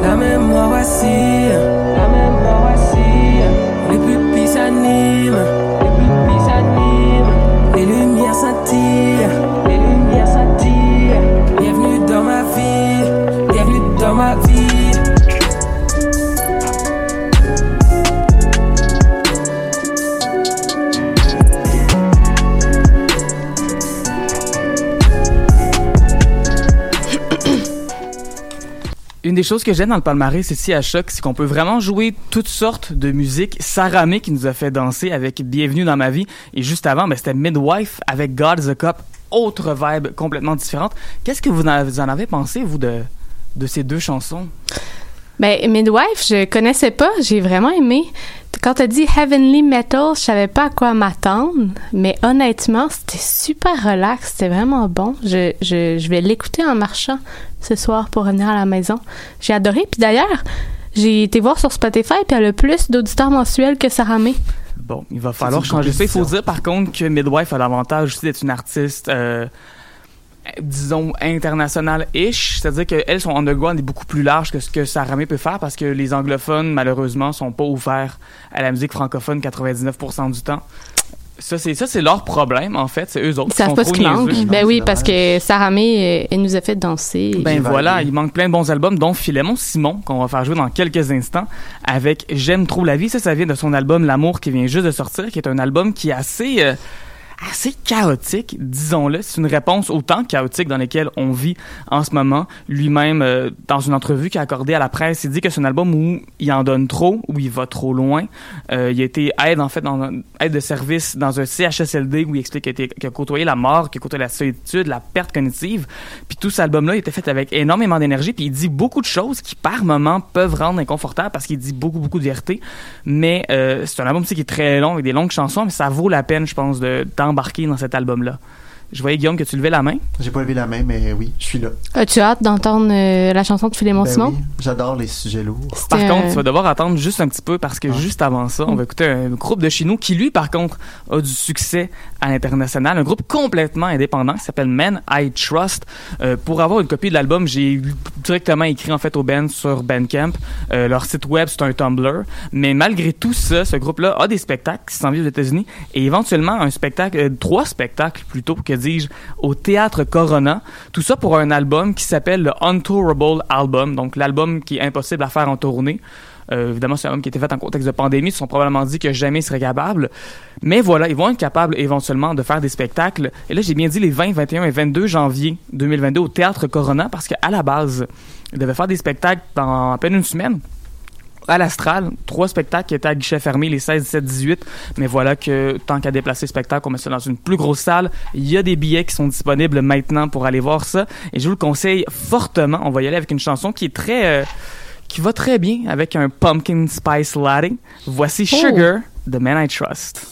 La 0.03 0.15
mémoire 0.15 0.69
vacille, 0.69 1.51
La 1.98 2.07
mémoire 2.07 2.71
vacille, 2.71 3.43
les 3.91 3.98
pupilles 3.98 4.48
s'animent, 4.48 5.36
des 29.39 29.43
choses 29.43 29.63
que 29.63 29.72
j'aime 29.72 29.88
dans 29.88 29.96
le 29.96 30.01
palmarès 30.01 30.51
ici 30.51 30.74
à 30.74 30.81
Choc, 30.81 31.05
c'est 31.08 31.22
qu'on 31.22 31.34
peut 31.34 31.46
vraiment 31.46 31.79
jouer 31.79 32.13
toutes 32.29 32.50
sortes 32.50 32.91
de 32.91 33.13
musique. 33.13 33.55
Sarah 33.62 34.05
May 34.05 34.19
qui 34.19 34.31
nous 34.31 34.46
a 34.48 34.51
fait 34.51 34.69
danser 34.69 35.13
avec 35.13 35.41
Bienvenue 35.43 35.86
dans 35.86 35.96
ma 35.96 36.10
vie. 36.10 36.27
Et 36.53 36.62
juste 36.62 36.86
avant, 36.86 37.08
ben, 37.08 37.15
c'était 37.15 37.34
Midwife 37.34 38.01
avec 38.05 38.36
God's 38.36 38.67
a 38.67 38.75
Cup. 38.75 38.98
Autre 39.31 39.74
vibe 39.74 40.13
complètement 40.13 40.58
différente. 40.58 40.93
Qu'est-ce 41.24 41.41
que 41.41 41.50
vous 41.50 41.65
en 41.65 41.86
vous 41.86 42.01
en 42.01 42.10
avez 42.10 42.25
pensé, 42.25 42.65
vous, 42.65 42.77
de, 42.77 43.00
de 43.55 43.65
ces 43.65 43.84
deux 43.84 44.00
chansons? 44.00 44.50
Ben, 45.39 45.72
Midwife, 45.72 46.27
je 46.27 46.46
connaissais 46.46 46.91
pas, 46.91 47.10
j'ai 47.22 47.39
vraiment 47.39 47.69
aimé. 47.72 48.03
Quand 48.62 48.74
t'as 48.74 48.88
dit 48.88 49.05
Heavenly 49.15 49.63
Metal, 49.63 50.13
je 50.15 50.19
savais 50.19 50.48
pas 50.48 50.65
à 50.65 50.69
quoi 50.69 50.93
m'attendre, 50.93 51.67
mais 51.93 52.17
honnêtement, 52.24 52.88
c'était 52.89 53.17
super 53.17 53.81
relax, 53.81 54.31
c'était 54.31 54.50
vraiment 54.50 54.89
bon. 54.89 55.15
Je, 55.24 55.53
je, 55.62 55.98
je 55.98 56.10
vais 56.10 56.19
l'écouter 56.19 56.65
en 56.65 56.75
marchant 56.75 57.19
ce 57.62 57.75
soir 57.75 58.10
pour 58.10 58.25
revenir 58.25 58.50
à 58.50 58.55
la 58.55 58.65
maison. 58.65 59.00
J'ai 59.39 59.53
adoré, 59.53 59.88
puis 59.89 60.01
d'ailleurs, 60.01 60.43
j'ai 60.93 61.24
été 61.24 61.39
voir 61.39 61.58
sur 61.58 61.72
Spotify, 61.72 62.15
puis 62.27 62.38
elle 62.38 62.46
a 62.46 62.53
plus 62.53 62.91
d'auditeurs 62.91 63.31
mensuels 63.31 63.77
que 63.77 63.88
Sarah 63.88 64.19
May. 64.19 64.36
Bon, 64.77 65.05
il 65.12 65.22
va 65.22 65.31
falloir 65.31 65.63
changer 65.63 65.93
ça. 65.93 66.03
Il 66.03 66.10
faut 66.10 66.25
dire 66.25 66.43
par 66.43 66.62
contre 66.62 66.91
que 66.91 67.05
Midwife 67.05 67.53
a 67.53 67.58
l'avantage 67.58 68.10
aussi 68.15 68.25
d'être 68.25 68.41
une 68.41 68.50
artiste, 68.50 69.08
euh, 69.08 69.46
disons, 70.62 71.13
internationale-ish. 71.22 72.60
C'est-à-dire 72.60 72.86
qu'elle, 72.86 73.22
son 73.22 73.36
underground 73.36 73.79
est 73.79 73.84
beaucoup 73.84 74.06
plus 74.06 74.24
large 74.24 74.51
que 74.51 74.60
ce 74.60 74.70
que 74.70 74.86
Sarah 74.86 75.15
May 75.15 75.25
peut 75.25 75.38
faire 75.38 75.60
parce 75.60 75.75
que 75.75 75.86
les 75.86 76.13
anglophones, 76.13 76.72
malheureusement, 76.74 77.32
sont 77.32 77.51
pas 77.51 77.63
ouverts 77.63 78.20
à 78.51 78.62
la 78.62 78.72
musique 78.72 78.91
francophone 78.91 79.39
99% 79.39 80.32
du 80.32 80.41
temps. 80.41 80.62
Ça, 81.39 81.58
c'est 81.58 81.74
ça, 81.74 81.88
c'est 81.88 82.01
leur 82.01 82.25
problème, 82.25 82.75
en 82.75 82.89
fait. 82.89 83.10
C'est 83.10 83.22
eux 83.22 83.39
autres 83.39 83.51
Ils 83.51 83.56
savent 83.56 83.70
qui 83.70 83.75
pas 83.75 83.84
sont 83.86 83.94
ce 83.94 83.98
qui 83.98 84.03
manque. 84.03 84.46
Ben 84.48 84.65
oui, 84.65 84.82
parce 84.86 85.03
que 85.03 85.39
Sarah 85.39 85.72
May, 85.72 86.24
euh, 86.24 86.27
elle 86.32 86.41
nous 86.41 86.58
a 86.58 86.62
fait 86.62 86.75
danser. 86.75 87.32
Ben 87.39 87.53
J'ai 87.53 87.60
voilà, 87.60 88.01
il 88.01 88.12
manque 88.12 88.34
plein 88.34 88.48
de 88.48 88.51
bons 88.51 88.70
albums, 88.70 89.00
dont 89.00 89.13
Philémon 89.13 89.56
Simon, 89.56 90.01
qu'on 90.06 90.20
va 90.20 90.27
faire 90.27 90.44
jouer 90.44 90.56
dans 90.56 90.70
quelques 90.70 91.12
instants, 91.12 91.48
avec 91.86 92.25
J'aime 92.29 92.68
trop 92.68 92.84
la 92.84 92.98
vie. 92.98 93.08
Ça, 93.08 93.20
ça 93.20 93.34
vient 93.36 93.46
de 93.46 93.56
son 93.56 93.72
album 93.72 94.06
L'amour 94.06 94.41
qui 94.41 94.51
vient 94.51 94.68
juste 94.68 94.86
de 94.86 94.91
sortir, 94.91 95.27
qui 95.27 95.39
est 95.39 95.48
un 95.48 95.60
album 95.60 95.94
qui 95.94 96.10
est 96.10 96.13
assez, 96.13 96.58
euh, 96.60 96.74
assez 97.48 97.74
chaotique, 97.86 98.58
disons-le. 98.60 99.22
C'est 99.22 99.39
une 99.39 99.48
réponse 99.48 99.89
au 99.89 100.01
temps 100.01 100.24
chaotique 100.24 100.67
dans 100.67 100.77
lequel 100.77 101.10
on 101.15 101.31
vit 101.31 101.55
en 101.89 102.03
ce 102.03 102.13
moment. 102.13 102.48
Lui-même, 102.67 103.22
euh, 103.22 103.50
dans 103.67 103.79
une 103.79 103.93
entrevue 103.93 104.29
qu'il 104.29 104.39
a 104.39 104.43
accordée 104.43 104.74
à 104.74 104.79
la 104.79 104.89
presse, 104.89 105.24
il 105.24 105.31
dit 105.31 105.39
que 105.41 105.50
c'est 105.50 105.62
un 105.62 105.65
album 105.65 105.93
où 105.96 106.19
il 106.39 106.51
en 106.51 106.63
donne 106.63 106.88
trop, 106.88 107.22
où 107.27 107.39
il 107.39 107.50
va 107.50 107.65
trop 107.65 107.93
loin. 107.93 108.25
Euh, 108.72 108.91
il 108.91 109.01
a 109.01 109.05
été 109.05 109.31
aide, 109.46 109.60
en 109.62 109.69
fait, 109.69 109.81
dans 109.81 110.01
un- 110.01 110.22
aide 110.39 110.51
de 110.51 110.60
service 110.60 111.15
dans 111.17 111.39
un 111.39 111.46
CHSLD 111.46 112.25
où 112.25 112.36
il 112.36 112.39
explique 112.39 112.63
qu'il 112.74 112.86
a, 112.86 112.88
qu'il 112.88 113.08
a 113.08 113.10
côtoyé 113.12 113.46
la 113.46 113.55
mort, 113.55 113.89
qu'il 113.89 114.00
a 114.00 114.01
côtoyé 114.01 114.22
la 114.24 114.29
solitude, 114.29 114.88
la 114.88 115.00
perte 115.00 115.31
cognitive. 115.31 115.88
Puis 116.27 116.38
tout 116.38 116.50
cet 116.50 116.60
album-là, 116.62 116.96
il 116.96 117.00
était 117.00 117.12
fait 117.12 117.27
avec 117.27 117.53
énormément 117.53 118.00
d'énergie. 118.00 118.34
Puis 118.34 118.46
il 118.46 118.51
dit 118.51 118.69
beaucoup 118.69 119.01
de 119.01 119.05
choses 119.05 119.41
qui, 119.41 119.55
par 119.55 119.84
moments, 119.86 120.19
peuvent 120.22 120.55
rendre 120.55 120.79
inconfortable 120.79 121.29
parce 121.31 121.46
qu'il 121.48 121.58
dit 121.58 121.74
beaucoup, 121.74 122.00
beaucoup 122.00 122.19
de 122.19 122.24
vérité. 122.25 122.60
Mais 123.05 123.46
euh, 123.50 123.86
c'est 123.86 124.01
un 124.01 124.05
album 124.08 124.24
aussi 124.24 124.36
qui 124.36 124.41
est 124.41 124.43
très 124.43 124.79
long, 124.79 124.93
avec 124.93 125.05
des 125.05 125.13
longues 125.13 125.31
chansons, 125.31 125.63
mais 125.65 125.72
ça 125.72 125.89
vaut 125.89 126.10
la 126.10 126.24
peine, 126.24 126.46
je 126.46 126.53
pense, 126.53 126.79
de- 126.79 127.08
d'embarquer 127.29 127.67
dans 127.67 127.77
cet 127.77 127.93
album-là. 127.95 128.39
Je 128.91 129.01
voyais, 129.01 129.17
Guillaume, 129.17 129.38
que 129.38 129.43
tu 129.43 129.55
levais 129.55 129.69
la 129.69 129.84
main. 129.84 129.98
J'ai 130.19 130.31
pas 130.31 130.41
levé 130.41 130.53
la 130.53 130.65
main, 130.65 130.81
mais 130.84 131.13
oui, 131.13 131.31
je 131.38 131.46
suis 131.46 131.60
là. 131.60 131.69
As-tu 131.93 132.19
hâte 132.19 132.41
d'entendre 132.41 132.88
euh, 132.91 133.34
la 133.34 133.43
chanson 133.43 133.67
de 133.67 133.75
Philémon 133.75 134.03
Ben 134.03 134.12
Simon? 134.12 134.29
oui, 134.29 134.43
j'adore 134.60 134.96
les 134.96 135.08
sujets 135.08 135.43
lourds. 135.43 135.60
Par 135.89 136.00
contre, 136.00 136.29
tu 136.29 136.36
vas 136.36 136.43
devoir 136.43 136.65
attendre 136.65 136.98
juste 136.98 137.22
un 137.22 137.27
petit 137.27 137.41
peu 137.41 137.58
parce 137.60 137.79
que 137.79 137.91
juste 137.93 138.22
avant 138.22 138.50
ça, 138.50 138.65
on 138.67 138.75
va 138.75 138.84
écouter 138.84 139.05
un 139.05 139.29
groupe 139.29 139.62
de 139.62 139.69
chez 139.69 139.86
nous 139.86 139.98
qui, 139.98 140.15
lui, 140.15 140.31
par 140.31 140.50
contre, 140.50 140.79
a 141.12 141.22
du 141.22 141.29
succès 141.29 141.91
à 142.19 142.29
l'international. 142.29 142.98
Un 142.98 143.03
groupe 143.03 143.22
complètement 143.27 143.86
indépendant 143.86 144.34
qui 144.34 144.43
s'appelle 144.43 144.67
Men 144.67 145.01
I 145.10 145.31
Trust. 145.31 145.86
Euh, 146.22 146.36
pour 146.43 146.62
avoir 146.62 146.79
une 146.79 146.88
copie 146.88 147.10
de 147.10 147.13
l'album, 147.13 147.48
j'ai 147.48 147.81
directement 148.24 148.65
écrit 148.65 148.91
en 148.91 148.98
fait 148.98 149.15
au 149.15 149.24
band 149.24 149.48
sur 149.50 149.84
Bandcamp. 149.84 150.31
Euh, 150.74 150.88
leur 150.88 151.05
site 151.05 151.25
web, 151.27 151.48
c'est 151.48 151.62
un 151.62 151.74
Tumblr. 151.74 152.24
Mais 152.51 152.74
malgré 152.74 153.13
tout 153.13 153.34
ça, 153.34 153.65
ce 153.65 153.75
groupe-là 153.75 154.15
a 154.19 154.27
des 154.27 154.38
spectacles 154.38 154.84
qui 154.89 154.96
s'en 154.96 155.12
viennent 155.12 155.25
aux 155.25 155.29
États-Unis 155.29 155.65
et 155.93 156.05
éventuellement 156.05 156.60
un 156.60 156.69
spectacle, 156.69 157.17
euh, 157.17 157.29
trois 157.39 157.65
spectacles 157.65 158.24
plutôt, 158.27 158.55
que 158.55 158.78
au 159.38 159.55
Théâtre 159.55 160.03
Corona. 160.03 160.62
Tout 160.91 161.01
ça 161.01 161.15
pour 161.15 161.38
un 161.38 161.51
album 161.51 161.93
qui 161.93 162.03
s'appelle 162.03 162.43
le 162.43 162.51
Untourable 162.62 163.43
Album, 163.50 163.95
donc 163.95 164.15
l'album 164.15 164.62
qui 164.63 164.77
est 164.77 164.81
impossible 164.81 165.24
à 165.24 165.29
faire 165.29 165.50
en 165.50 165.57
tournée. 165.57 166.00
Euh, 166.51 166.71
évidemment, 166.71 166.95
c'est 166.95 167.07
un 167.07 167.12
album 167.12 167.21
qui 167.21 167.29
a 167.29 167.31
été 167.31 167.39
fait 167.39 167.53
en 167.53 167.57
contexte 167.57 167.86
de 167.86 167.91
pandémie. 167.91 168.29
Ils 168.29 168.31
se 168.31 168.39
sont 168.39 168.48
probablement 168.48 168.86
dit 168.86 169.00
que 169.00 169.13
jamais 169.13 169.39
ils 169.39 169.43
seraient 169.43 169.59
capables. 169.59 170.09
Mais 170.63 170.81
voilà, 170.81 171.07
ils 171.07 171.15
vont 171.15 171.29
être 171.29 171.38
capables 171.38 171.75
éventuellement 171.77 172.33
de 172.33 172.41
faire 172.41 172.62
des 172.62 172.69
spectacles. 172.69 173.31
Et 173.50 173.53
là, 173.53 173.62
j'ai 173.62 173.75
bien 173.75 173.88
dit 173.88 174.00
les 174.00 174.09
20, 174.09 174.33
21 174.33 174.63
et 174.63 174.71
22 174.71 175.07
janvier 175.07 175.57
2022 175.74 176.21
au 176.21 176.27
Théâtre 176.27 176.67
Corona 176.67 177.07
parce 177.09 177.27
qu'à 177.27 177.50
la 177.50 177.62
base, 177.62 178.07
ils 178.51 178.59
devaient 178.59 178.74
faire 178.74 178.88
des 178.88 178.98
spectacles 178.98 179.41
dans 179.55 179.91
à 179.93 179.98
peine 179.98 180.15
une 180.15 180.24
semaine 180.24 180.59
à 181.50 181.58
l'Astral, 181.58 182.12
trois 182.25 182.48
spectacles 182.48 182.88
qui 182.88 182.96
étaient 182.96 183.08
à 183.08 183.15
guichet 183.15 183.39
fermé 183.39 183.70
les 183.70 183.79
16, 183.79 184.03
17, 184.03 184.24
18. 184.24 184.65
Mais 184.98 185.08
voilà 185.08 185.36
que 185.36 185.77
tant 185.86 186.00
qu'à 186.00 186.12
déplacer 186.12 186.46
le 186.46 186.50
spectacle, 186.50 186.88
on 186.88 186.91
met 186.91 186.98
ça 186.98 187.10
dans 187.10 187.20
une 187.20 187.38
plus 187.38 187.58
grosse 187.58 187.79
salle. 187.79 188.12
Il 188.34 188.50
y 188.50 188.58
a 188.58 188.63
des 188.63 188.75
billets 188.75 189.03
qui 189.03 189.15
sont 189.15 189.27
disponibles 189.27 189.82
maintenant 189.82 190.29
pour 190.29 190.46
aller 190.46 190.60
voir 190.60 190.86
ça. 190.86 191.06
Et 191.34 191.39
je 191.39 191.46
vous 191.46 191.51
le 191.51 191.58
conseille 191.58 192.06
fortement. 192.10 192.79
On 192.84 192.91
va 192.91 193.01
y 193.01 193.08
aller 193.08 193.18
avec 193.18 193.32
une 193.32 193.39
chanson 193.39 193.72
qui 193.72 193.86
est 193.86 193.94
très, 193.94 194.25
euh, 194.25 194.46
qui 195.08 195.22
va 195.22 195.34
très 195.34 195.60
bien 195.60 195.88
avec 195.88 196.15
un 196.15 196.29
pumpkin 196.29 196.86
spice 196.88 197.36
latte. 197.36 197.74
Voici 198.06 198.46
Sugar 198.46 199.00
de 199.25 199.38
Man 199.38 199.63
I 199.63 199.68
Trust. 199.68 200.25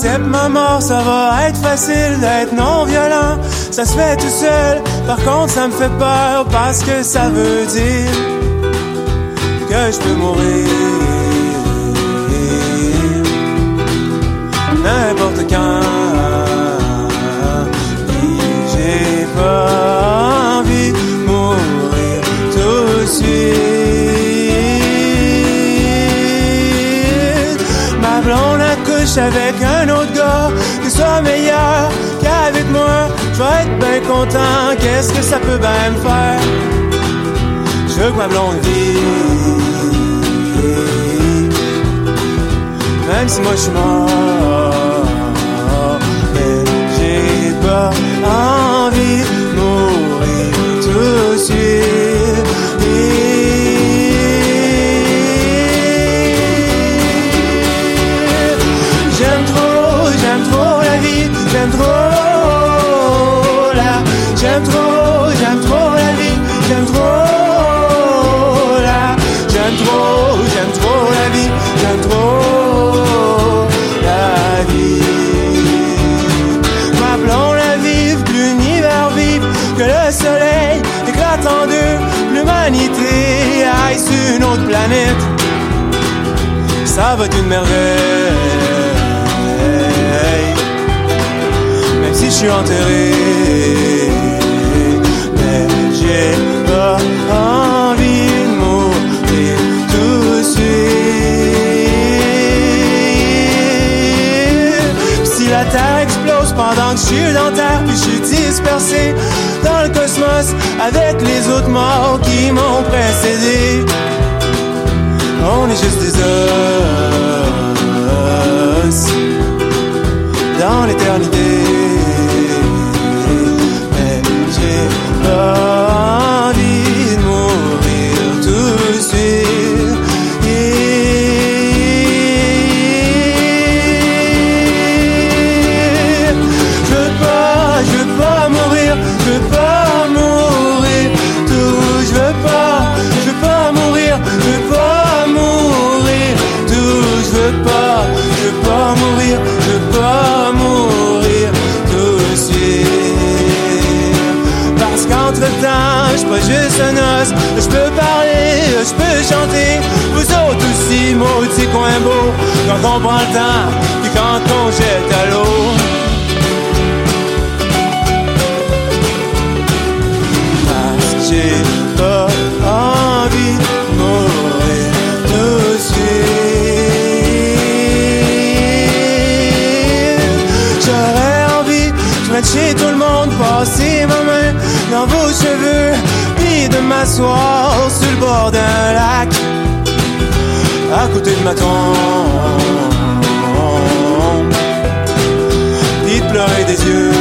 Si 0.00 0.06
j'accepte 0.06 0.28
ma 0.28 0.48
mort, 0.48 0.80
ça 0.80 1.02
va 1.02 1.46
être 1.46 1.58
facile 1.58 2.18
d'être 2.20 2.54
non 2.54 2.86
violent. 2.86 3.36
Ça 3.70 3.84
se 3.84 3.94
fait 3.94 4.16
tout 4.16 4.30
seul. 4.30 4.80
Par 5.06 5.18
contre, 5.18 5.50
ça 5.50 5.66
me 5.66 5.72
fait 5.72 5.90
peur 5.98 6.46
parce 6.50 6.82
que 6.82 7.02
ça 7.02 7.28
veut 7.28 7.66
dire 7.66 8.10
que 9.68 9.92
je 9.92 9.98
peux 9.98 10.14
mourir 10.14 10.68
n'importe 14.82 15.50
quand. 15.50 15.80
J'ai 18.72 19.26
pas 19.36 19.99
avec 29.18 29.54
un 29.62 29.88
autre 29.88 30.12
gars 30.12 30.50
qui 30.82 30.90
soit 30.90 31.20
meilleur 31.22 31.90
qu'avec 32.22 32.70
moi. 32.70 33.08
Je 33.32 33.38
vais 33.38 33.62
être 33.62 33.78
bien 33.78 34.00
content. 34.08 34.76
Qu'est-ce 34.78 35.12
que 35.12 35.22
ça 35.22 35.38
peut 35.38 35.58
bien 35.58 35.90
me 35.90 35.98
faire? 35.98 36.40
Je 37.88 37.94
veux 38.02 38.10
que 38.10 38.16
ma 38.16 38.28
blonde. 38.28 38.56
Même 43.08 43.28
si 43.28 43.40
moi 43.40 43.52
je 43.52 43.60
suis 43.60 43.72
mort. 43.72 45.04
Mais 46.34 46.64
j'ai 46.96 47.52
pas 47.66 47.90
envie 48.86 49.22
de 49.22 49.56
mourir 49.58 50.52
tout 50.82 51.32
de 51.32 51.38
suite. 51.38 51.99
J'aime 64.50 64.64
trop, 64.64 65.30
j'aime 65.38 65.60
trop 65.60 65.90
la 65.94 66.12
vie, 66.20 66.38
j'aime 66.66 66.86
trop 66.86 67.02
la, 68.82 69.14
j'aime 69.48 69.76
trop, 69.84 70.38
j'aime 70.52 70.72
trop 70.80 71.04
la 71.18 71.26
vie, 71.36 71.50
j'aime 71.80 72.00
trop 72.10 73.66
la 74.02 74.64
vie. 74.68 75.02
M'appelons 76.98 77.52
la 77.52 77.76
vive, 77.76 78.24
l'univers 78.32 79.10
vive, 79.16 79.46
que 79.78 79.84
le 79.84 80.10
soleil 80.10 80.82
éclate 81.06 81.46
en 81.46 81.66
deux, 81.68 81.94
l'humanité 82.34 83.64
aille 83.86 84.00
sur 84.00 84.34
une 84.36 84.42
autre 84.42 84.66
planète. 84.66 85.22
Ça 86.84 87.14
va 87.14 87.26
être 87.26 87.38
une 87.38 87.46
merveille. 87.46 87.70
Même 92.02 92.14
si 92.14 92.26
je 92.26 92.30
suis 92.30 92.50
enterré, 92.50 94.09
je 106.96 107.02
suis 107.02 107.32
dans 107.32 107.52
terre, 107.54 107.82
puis 107.86 107.96
je 107.96 108.02
suis 108.02 108.20
dispersé 108.20 109.14
dans 109.64 109.82
le 109.82 109.88
cosmos 109.88 110.54
avec 110.80 111.20
les 111.22 111.48
autres 111.48 111.68
morts 111.68 112.20
qui 112.22 112.50
m'ont 112.50 112.82
précédé. 112.88 113.84
On 115.42 115.68
est 115.68 115.82
juste 115.82 116.00
des 116.00 116.14
os 116.18 116.60
dans 120.58 120.84
l'éternité. 120.86 121.39
Peux 157.70 157.90
parler, 157.96 158.62
je 158.88 158.94
peux 158.94 159.18
chanter. 159.22 159.80
Vous 160.14 160.22
autres 160.22 160.66
aussi, 160.70 161.14
maudits 161.14 161.68
coins 161.72 162.00
beaux, 162.02 162.32
quand 162.66 162.96
on 162.96 163.00
prend 163.00 163.18
le 163.18 163.34
temps, 163.34 163.66
puis 164.02 164.10
quand 164.14 164.42
on 164.58 164.70
jette 164.70 165.12
à 165.22 165.30
l'eau. 165.30 165.89
M'asseoir 187.00 187.90
sur 187.90 188.10
le 188.10 188.16
bord 188.18 188.50
d'un 188.50 188.92
lac, 188.92 189.30
à 190.92 191.06
côté 191.08 191.30
de 191.34 191.42
ma 191.42 191.54
tombe, 191.54 191.72
puis 196.04 196.20
de 196.20 196.26
pleurer 196.30 196.64
des 196.64 196.84
yeux. 196.86 197.19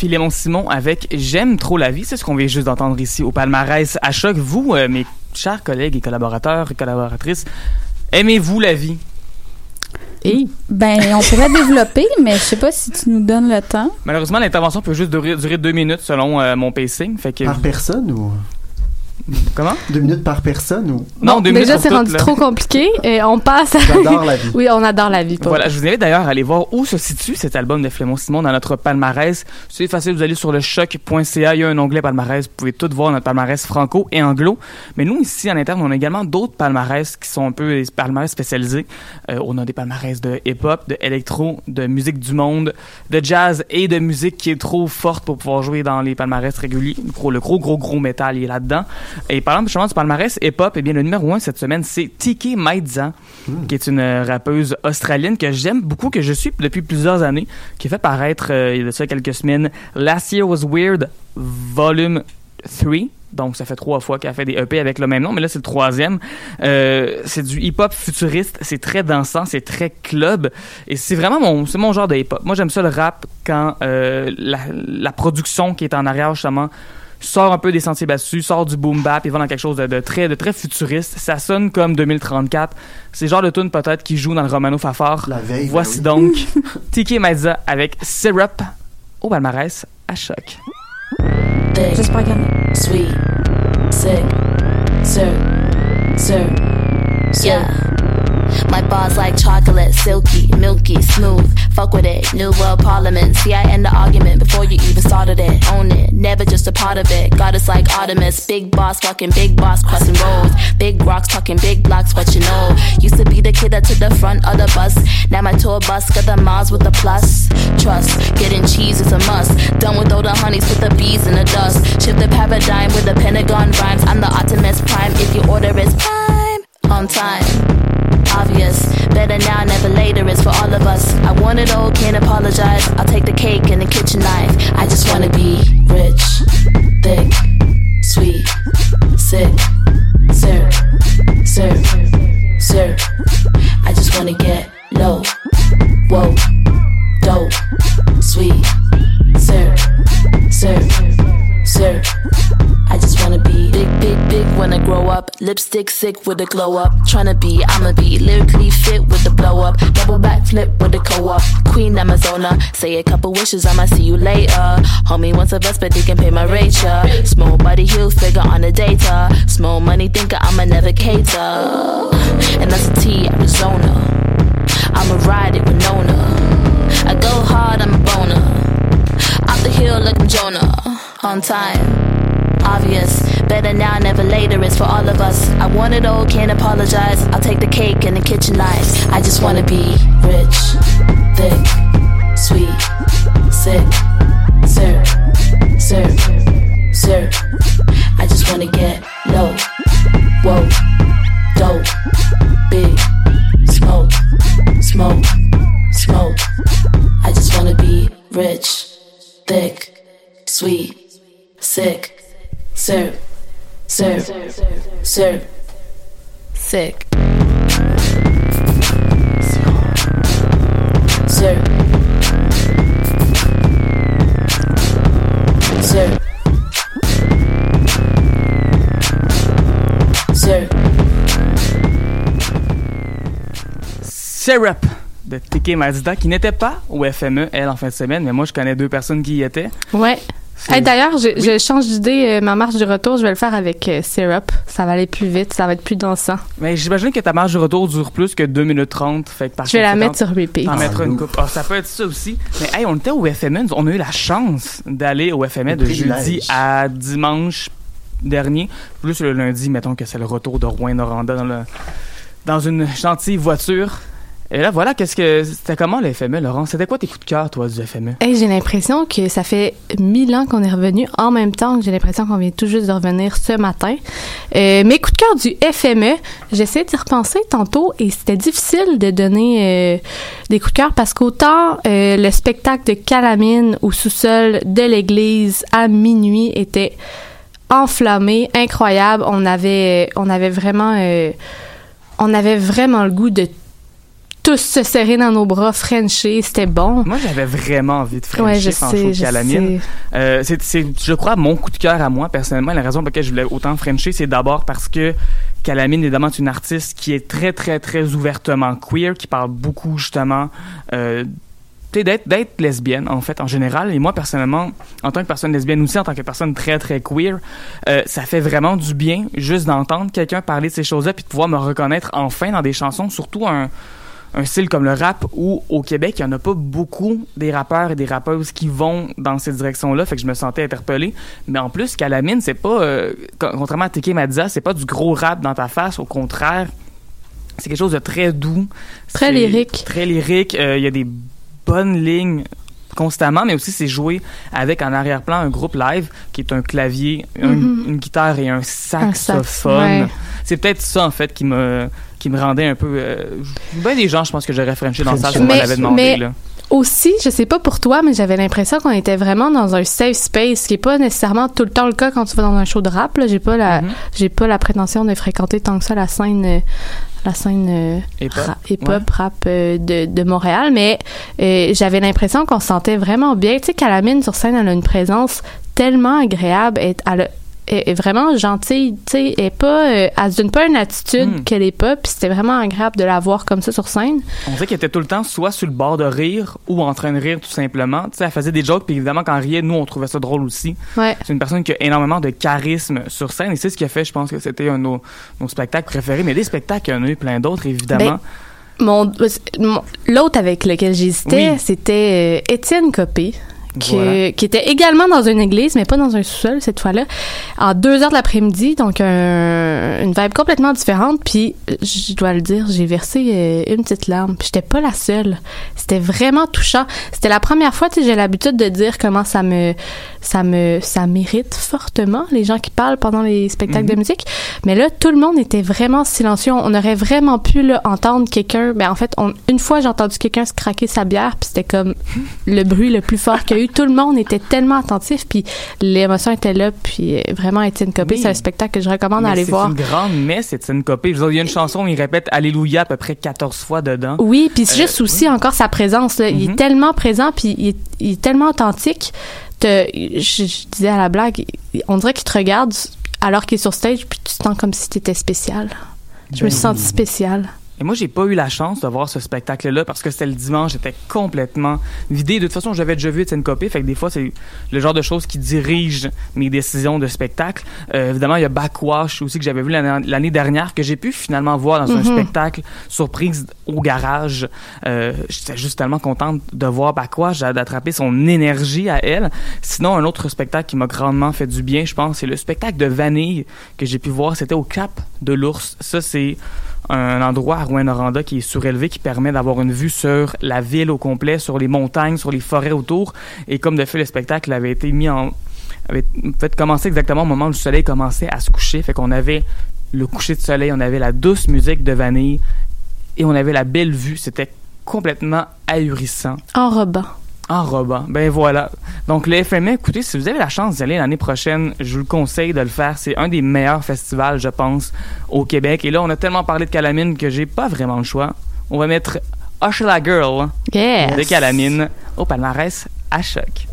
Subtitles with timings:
[0.00, 2.06] Philémon Simon avec J'aime trop la vie.
[2.06, 4.34] C'est ce qu'on vient juste d'entendre ici au palmarès à choc.
[4.38, 7.44] Vous, euh, mes chers collègues et collaborateurs et collaboratrices,
[8.10, 8.96] aimez-vous la vie?
[10.24, 10.46] Et?
[10.70, 13.90] Ben, on pourrait développer, mais je sais pas si tu nous donnes le temps.
[14.06, 17.18] Malheureusement, l'intervention peut juste durer, durer deux minutes selon euh, mon pacing.
[17.18, 18.32] Fait que Par personne ou?
[19.54, 19.74] Comment?
[19.90, 21.06] Deux minutes par personne ou?
[21.20, 22.18] Non, deux minutes Déjà, c'est rendu là.
[22.18, 22.88] trop compliqué.
[23.02, 23.78] Et on passe à...
[23.80, 24.50] J'adore la vie.
[24.54, 25.36] oui, on adore la vie.
[25.38, 25.74] pour Voilà, vrai.
[25.74, 28.42] je vous invite d'ailleurs à aller voir où se situe cet album de Flémon Simon
[28.42, 29.44] dans notre palmarès.
[29.68, 32.72] C'est facile, vous allez sur le choc.ca, il y a un onglet palmarès, vous pouvez
[32.72, 34.58] tout voir notre palmarès franco et anglo.
[34.96, 37.84] Mais nous, ici, en interne, on a également d'autres palmarès qui sont un peu des
[37.94, 38.86] palmarès spécialisés.
[39.30, 42.74] Euh, on a des palmarès de hip-hop, de électro, de musique du monde,
[43.10, 46.56] de jazz et de musique qui est trop forte pour pouvoir jouer dans les palmarès
[46.56, 46.96] réguliers.
[47.04, 48.84] Le gros, le gros, gros, gros métal il est là-dedans.
[49.28, 52.10] Et par exemple, justement, du palmarès hip-hop, eh bien, le numéro un cette semaine, c'est
[52.18, 53.12] Tiki Maidza,
[53.68, 57.46] qui est une euh, rappeuse australienne que j'aime beaucoup, que je suis depuis plusieurs années,
[57.78, 60.64] qui a fait paraître, euh, il y a de ça quelques semaines, Last Year Was
[60.66, 62.22] Weird, Volume
[62.62, 63.08] 3.
[63.32, 65.40] Donc, ça fait trois fois qu'elle a fait des EP avec le même nom, mais
[65.40, 66.18] là, c'est le troisième.
[66.62, 70.50] Euh, c'est du hip-hop futuriste, c'est très dansant, c'est très club,
[70.88, 72.40] et c'est vraiment mon, c'est mon genre de hip-hop.
[72.44, 76.70] Moi, j'aime ça le rap quand euh, la, la production qui est en arrière, justement,
[77.20, 79.76] sort un peu des sentiers battus, sort du boom bap et va dans quelque chose
[79.76, 81.18] de, de très de très futuriste.
[81.18, 82.76] Ça sonne comme 2034.
[83.12, 85.28] C'est le genre de tune peut-être qui joue dans le Romano Fafard.
[85.28, 86.02] La veille, ben Voici oui.
[86.04, 86.32] donc
[86.90, 88.62] Tiki Mezza avec Syrup
[89.20, 90.58] au palmarès à choc.
[91.74, 92.74] J'espère qu'il y en a.
[92.74, 93.08] Sweet,
[93.90, 94.24] sick,
[95.02, 95.26] sir,
[96.16, 96.46] sir,
[97.44, 97.62] yeah.
[98.70, 101.48] My bars like chocolate, silky, milky, smooth.
[101.72, 103.36] Fuck with it, new world parliament.
[103.36, 105.72] See, I end the argument before you even started it.
[105.72, 107.36] Own it, never just a part of it.
[107.36, 110.54] God is like Artemis, big boss, fucking big boss, crossing roads.
[110.78, 112.76] Big rocks, talking big blocks, what you know.
[113.00, 114.94] Used to be the kid that took the front of the bus.
[115.30, 117.48] Now my tour bus got the miles with the plus.
[117.82, 119.50] Trust, getting cheese is a must.
[119.78, 121.84] Done with all the honeys, with the bees in the dust.
[122.02, 124.02] Shift the paradigm with the Pentagon rhymes.
[124.04, 126.60] I'm the Optimus Prime if your order is prime.
[126.90, 127.79] On time
[128.34, 128.86] obvious.
[129.08, 131.14] Better now, never later is for all of us.
[131.26, 132.88] I want it all, can't apologize.
[132.96, 134.54] I'll take the cake and the kitchen knife.
[134.74, 136.22] I just wanna be rich,
[137.02, 137.32] thick,
[138.02, 138.44] sweet,
[139.16, 139.52] sick,
[140.32, 140.70] sir,
[141.44, 141.74] sir,
[142.58, 142.96] sir.
[143.84, 145.22] I just wanna get low,
[146.08, 146.34] whoa,
[147.22, 147.52] dope,
[148.20, 148.64] sweet,
[149.38, 149.74] sir,
[150.50, 150.99] sir, sir.
[154.60, 155.30] When I grow up.
[155.40, 156.92] Lipstick sick with the glow up.
[157.08, 159.78] Tryna be, I'ma be lyrically fit with the blow up.
[159.94, 161.42] Double back flip with the co op.
[161.72, 162.52] Queen Amazona.
[162.76, 164.66] Say a couple wishes, I'ma see you later.
[165.08, 167.24] Homie wants a vest, but he can pay my rate, yeah.
[167.24, 169.30] Small body heel figure on the data.
[169.48, 171.48] Small money thinker, I'ma never cater.
[172.60, 173.92] And that's a T, Arizona.
[174.92, 176.18] I'ma ride it with Nona.
[177.10, 178.42] I go hard, I'm a boner.
[179.48, 180.70] Off the hill like I'm Jonah.
[181.22, 182.09] On time
[182.64, 183.22] obvious.
[183.42, 185.48] Better now, never later it's for all of us.
[185.50, 187.22] I want it all, can't apologize.
[187.28, 189.08] I'll take the cake and the kitchen knife.
[189.12, 190.58] I just wanna be rich,
[191.36, 191.66] thick,
[192.36, 192.80] sweet,
[193.50, 193.86] sick,
[194.66, 195.02] sir,
[195.78, 196.06] sir,
[196.92, 197.30] sir.
[198.18, 199.54] I just wanna get low,
[200.44, 200.68] whoa,
[201.56, 201.86] dope,
[202.70, 202.98] big,
[203.68, 204.12] smoke,
[204.80, 205.24] smoke,
[205.92, 206.38] smoke.
[207.24, 208.86] I just wanna be rich,
[209.46, 210.04] thick,
[210.46, 210.96] sweet,
[211.58, 212.19] sick.
[212.80, 213.12] Sir,
[213.86, 214.18] sir,
[215.02, 215.40] sir,
[216.54, 217.06] sick.
[221.28, 221.56] Sir,
[225.82, 226.08] sir,
[230.32, 230.68] sir.
[234.02, 234.86] Syrup
[235.26, 238.46] de Tiki Mazda qui n'était pas au FME, elle, en fin de semaine, mais moi,
[238.46, 239.68] je connais deux personnes qui y étaient.
[239.92, 240.18] Ouais.
[240.68, 242.26] Hey, D'ailleurs, je, je change d'idée.
[242.28, 244.52] euh, ma marche du retour, je vais le faire avec euh, Syrup.
[244.66, 246.36] Ça va aller plus vite, ça va être plus dansant.
[246.58, 249.28] Mais j'imagine que ta marge de retour dure plus que 2 minutes 30.
[249.28, 250.66] Fait que par Je vais la mettre sur repeat.
[250.66, 251.34] T'en mettras une coupe.
[251.38, 252.36] Ah, ça peut être ça aussi.
[252.60, 253.66] Mais hey, on était au FME.
[253.72, 257.70] On a eu la chance d'aller au FME de jeudi à dimanche
[258.22, 258.68] dernier.
[259.00, 261.58] Plus le lundi, mettons que c'est le retour de Rouen-Noranda dans, le,
[262.44, 263.98] dans une gentille voiture.
[264.52, 265.44] Et là, voilà, qu'est-ce que.
[265.44, 266.66] C'était comment le FME, Laurent?
[266.66, 268.14] C'était quoi tes coups de cœur, toi, du FME?
[268.20, 271.84] Hey, j'ai l'impression que ça fait mille ans qu'on est revenu en même temps que
[271.84, 273.94] j'ai l'impression qu'on vient tout juste de revenir ce matin.
[274.56, 276.16] Euh, mes coups de cœur du FME,
[276.52, 279.98] j'essaie d'y repenser tantôt et c'était difficile de donner euh,
[280.48, 285.64] des coups de cœur parce qu'autant euh, le spectacle de Calamine au sous-sol de l'église
[285.70, 286.96] à minuit était
[287.70, 289.24] enflammé, incroyable.
[289.26, 291.30] On avait, on avait vraiment, euh,
[292.18, 293.46] on avait vraiment le goût de
[294.42, 297.04] tous se serrer dans nos bras, frencher, c'était bon.
[297.04, 299.80] Moi, j'avais vraiment envie de frencher Ouais, je sais.
[300.14, 302.72] Euh, c'est, c'est, je crois, mon coup de cœur à moi, personnellement.
[302.72, 305.14] La raison pour laquelle je voulais autant frencher, c'est d'abord parce que
[305.62, 309.98] Calamine, évidemment, est une artiste qui est très, très, très ouvertement queer, qui parle beaucoup,
[309.98, 310.48] justement,
[310.92, 311.24] euh,
[311.92, 314.70] d'être d'être lesbienne en fait en général et moi personnellement
[315.02, 317.40] en tant que personne lesbienne aussi en tant que personne très très queer
[317.88, 321.28] euh, ça fait vraiment du bien juste d'entendre quelqu'un parler de ces choses-là puis de
[321.28, 323.70] pouvoir me reconnaître enfin dans des chansons surtout un
[324.34, 327.50] un style comme le rap où au Québec il y en a pas beaucoup des
[327.50, 331.14] rappeurs et des rappeuses qui vont dans cette direction-là fait que je me sentais interpellé
[331.48, 334.84] mais en plus Calamine c'est pas euh, con- contrairement à Tiki Madza c'est pas du
[334.84, 336.68] gros rap dans ta face au contraire
[337.58, 338.68] c'est quelque chose de très doux
[339.12, 339.82] Très lyrique.
[339.84, 341.06] très lyrique Euh, il y a des
[341.66, 342.44] bonnes lignes
[342.96, 344.20] constamment, mais aussi c'est joué
[344.52, 347.84] avec en arrière-plan un groupe live qui est un clavier, un- Mhm.
[347.86, 350.02] une guitare et un sax, saxophone.
[350.02, 350.06] ouais.
[350.44, 351.88] C'est peut-être ça en fait qui me
[352.20, 352.86] qui me rendait un peu.
[352.94, 353.24] Euh,
[353.74, 356.02] ben des gens, je pense que j'aurais Frenché dans ça si on l'avait demandé.
[356.02, 356.32] mais- là.
[356.70, 360.16] Aussi, je sais pas pour toi, mais j'avais l'impression qu'on était vraiment dans un safe
[360.16, 362.54] space, ce qui est pas nécessairement tout le temps le cas quand tu vas dans
[362.54, 363.18] un show de rap.
[363.18, 363.26] là.
[363.26, 363.80] J'ai pas la,
[364.14, 366.58] j'ai pas la prétention de fréquenter tant que ça la scène, euh,
[367.24, 371.00] la scène euh, Hip-hop, ra- hip-hop, rap euh, de, de Montréal, mais
[371.42, 373.56] euh, j'avais l'impression qu'on se sentait vraiment bien.
[373.58, 375.42] Tu sais, Calamine sur scène, elle a une présence
[375.74, 377.28] tellement agréable, elle, elle a-
[377.70, 381.28] est, est vraiment gentille, tu sais, elle pas, euh, elle se donne pas une attitude
[381.40, 381.44] Mm.
[381.44, 384.20] qu'elle est pas, puis c'était vraiment agréable de la voir comme ça sur scène.
[384.48, 386.92] On dirait qu'elle était tout le temps soit sur le bord de rire ou en
[386.94, 388.04] train de rire tout simplement.
[388.04, 390.18] Tu sais, elle faisait des jokes, puis évidemment, quand elle riait, nous, on trouvait ça
[390.18, 390.74] drôle aussi.
[390.96, 391.16] Ouais.
[391.24, 393.88] C'est une personne qui a énormément de charisme sur scène, et c'est ce qui a
[393.88, 395.02] fait, je pense, que c'était un de nos,
[395.40, 396.22] nos spectacles préférés.
[396.22, 398.18] Mais des spectacles, il y en a eu plein d'autres, évidemment.
[398.78, 399.12] Ben, Mon,
[399.58, 401.58] mon- l'autre avec lequel j'hésitais, Oui.
[401.58, 403.34] c'était euh, Étienne Copé.
[403.88, 404.32] Voilà.
[404.32, 407.04] qui était également dans une église, mais pas dans un sous-sol cette fois-là,
[407.58, 411.20] en deux heures de l'après-midi, donc un- une vibe complètement différente.
[411.24, 414.36] Puis, je dois le dire, j'ai versé euh, une petite larme.
[414.36, 415.38] Puis, j'étais pas la seule.
[415.76, 416.86] C'était vraiment touchant.
[417.12, 419.74] C'était la première fois, tu sais, j'ai l'habitude de dire comment ça me,
[420.20, 424.24] ça me, ça mérite fortement les gens qui parlent pendant les spectacles de musique.
[424.66, 426.52] Mais là, tout le monde était vraiment silencieux.
[426.52, 428.72] On aurait vraiment pu là, entendre quelqu'un.
[428.74, 431.64] Ben en fait, on- une fois j'ai entendu quelqu'un se craquer sa bière, puis c'était
[431.64, 431.94] comme
[432.46, 433.68] le bruit le plus fort qu'il y a eu.
[433.68, 435.44] Tout le monde était tellement attentif, puis
[435.80, 436.70] l'émotion était là.
[436.70, 438.20] Puis euh, vraiment, Étienne Copé, Oui.
[438.22, 439.68] c'est un spectacle que je recommande d'aller c'est voir.
[439.70, 441.10] une grande messe, Étienne Copé.
[441.10, 444.16] Il y a une chanson où il répète Alléluia à peu près 14 fois dedans.
[444.18, 446.18] Oui, puis c'est Euh, juste aussi encore sa présence.
[446.18, 446.28] Là.
[446.28, 446.50] Il Mhm.
[446.52, 449.12] est tellement présent, puis il est, il est tellement authentique.
[449.60, 451.44] Te- je, je disais à la blague,
[451.88, 452.72] on dirait qu'il te regarde
[453.20, 455.68] alors qu'il est sur stage, puis tu te sens comme si tu étais spécial.
[456.34, 457.48] Je me suis sentie spéciale.
[457.80, 460.34] Et moi, j'ai pas eu la chance de voir ce spectacle-là parce que c'était le
[460.34, 461.78] dimanche, j'étais complètement
[462.10, 462.38] vidé.
[462.38, 464.34] De toute façon, j'avais déjà vu Étienne Copé, fait que des fois, c'est
[464.70, 467.64] le genre de choses qui dirige mes décisions de spectacle.
[467.94, 471.10] Euh, évidemment, il y a Backwash aussi que j'avais vu l'année dernière, que j'ai pu
[471.10, 472.04] finalement voir dans un Mhm.
[472.18, 474.46] spectacle surprise au garage.
[474.86, 479.30] Euh, j'étais juste tellement contente de voir Backwash, d'attraper son énergie à elle.
[479.62, 482.76] Sinon, un autre spectacle qui m'a grandement fait du bien, je pense, c'est le spectacle
[482.76, 483.46] de Vanille
[483.78, 484.36] que j'ai pu voir.
[484.36, 485.78] C'était au Cap de l'Ours.
[485.80, 486.36] Ça, c'est
[486.90, 490.90] un endroit à Rouen-Noranda qui est surélevé, qui permet d'avoir une vue sur la ville
[490.90, 493.12] au complet, sur les montagnes, sur les forêts autour.
[493.48, 495.30] Et comme de fait, le spectacle avait été mis en...
[495.88, 496.04] avait
[496.38, 498.82] fait commencer exactement au moment où le soleil commençait à se coucher.
[498.82, 499.44] Fait qu'on avait
[499.92, 502.40] le coucher de soleil, on avait la douce musique de vanille
[503.16, 504.16] et on avait la belle vue.
[504.16, 504.50] C'était
[504.84, 506.36] complètement ahurissant.
[506.54, 507.04] Enrobant.
[507.50, 508.04] Enrobant.
[508.08, 508.70] Ben voilà.
[509.08, 511.98] Donc le FME, écoutez, si vous avez la chance d'y aller l'année prochaine, je vous
[511.98, 512.96] le conseille de le faire.
[512.96, 514.92] C'est un des meilleurs festivals, je pense,
[515.28, 515.84] au Québec.
[515.84, 518.34] Et là, on a tellement parlé de Calamine que j'ai pas vraiment le choix.
[518.70, 519.18] On va mettre
[519.66, 521.16] Usher la Girl Yes.
[521.16, 523.66] de Calamine au palmarès à choc.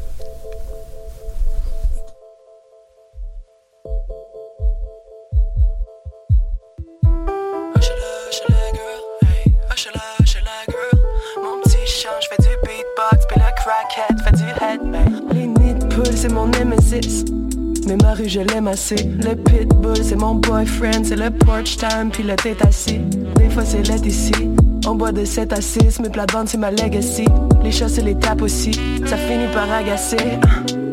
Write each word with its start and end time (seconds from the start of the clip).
Crackhead 13.68 14.22
fait 14.22 14.32
du 14.32 14.50
headbang. 14.62 15.24
Les 15.34 16.16
c'est 16.16 16.32
mon 16.32 16.48
nemesis. 16.48 17.26
Mais 17.86 17.98
ma 17.98 18.14
rue, 18.14 18.30
je 18.30 18.40
l'aime 18.40 18.68
assez. 18.68 18.96
Le 18.96 19.36
pitbull, 19.36 19.98
c'est 20.04 20.16
mon 20.16 20.36
boyfriend. 20.36 21.04
C'est 21.04 21.16
le 21.16 21.30
porch 21.32 21.78
time, 21.78 22.10
puis 22.12 22.24
le 22.24 22.36
tête 22.36 22.64
assis. 22.66 23.00
Des 23.36 23.50
fois, 23.50 23.66
c'est 23.66 23.88
l'aide 23.88 24.06
ici. 24.06 24.32
On 24.90 24.96
boit 24.96 25.12
de 25.12 25.26
7 25.26 25.52
à 25.52 25.60
6, 25.60 26.00
mes 26.00 26.10
plates-bandes, 26.10 26.48
c'est 26.48 26.58
ma 26.58 26.72
legacy. 26.72 27.26
Les 27.62 27.74
chats, 27.74 27.90
c'est 27.90 28.04
les 28.04 28.16
tapes 28.16 28.42
aussi. 28.42 28.72
Ça 29.06 29.18
finit 29.18 29.48
par 29.54 29.70
agacer. 29.70 30.40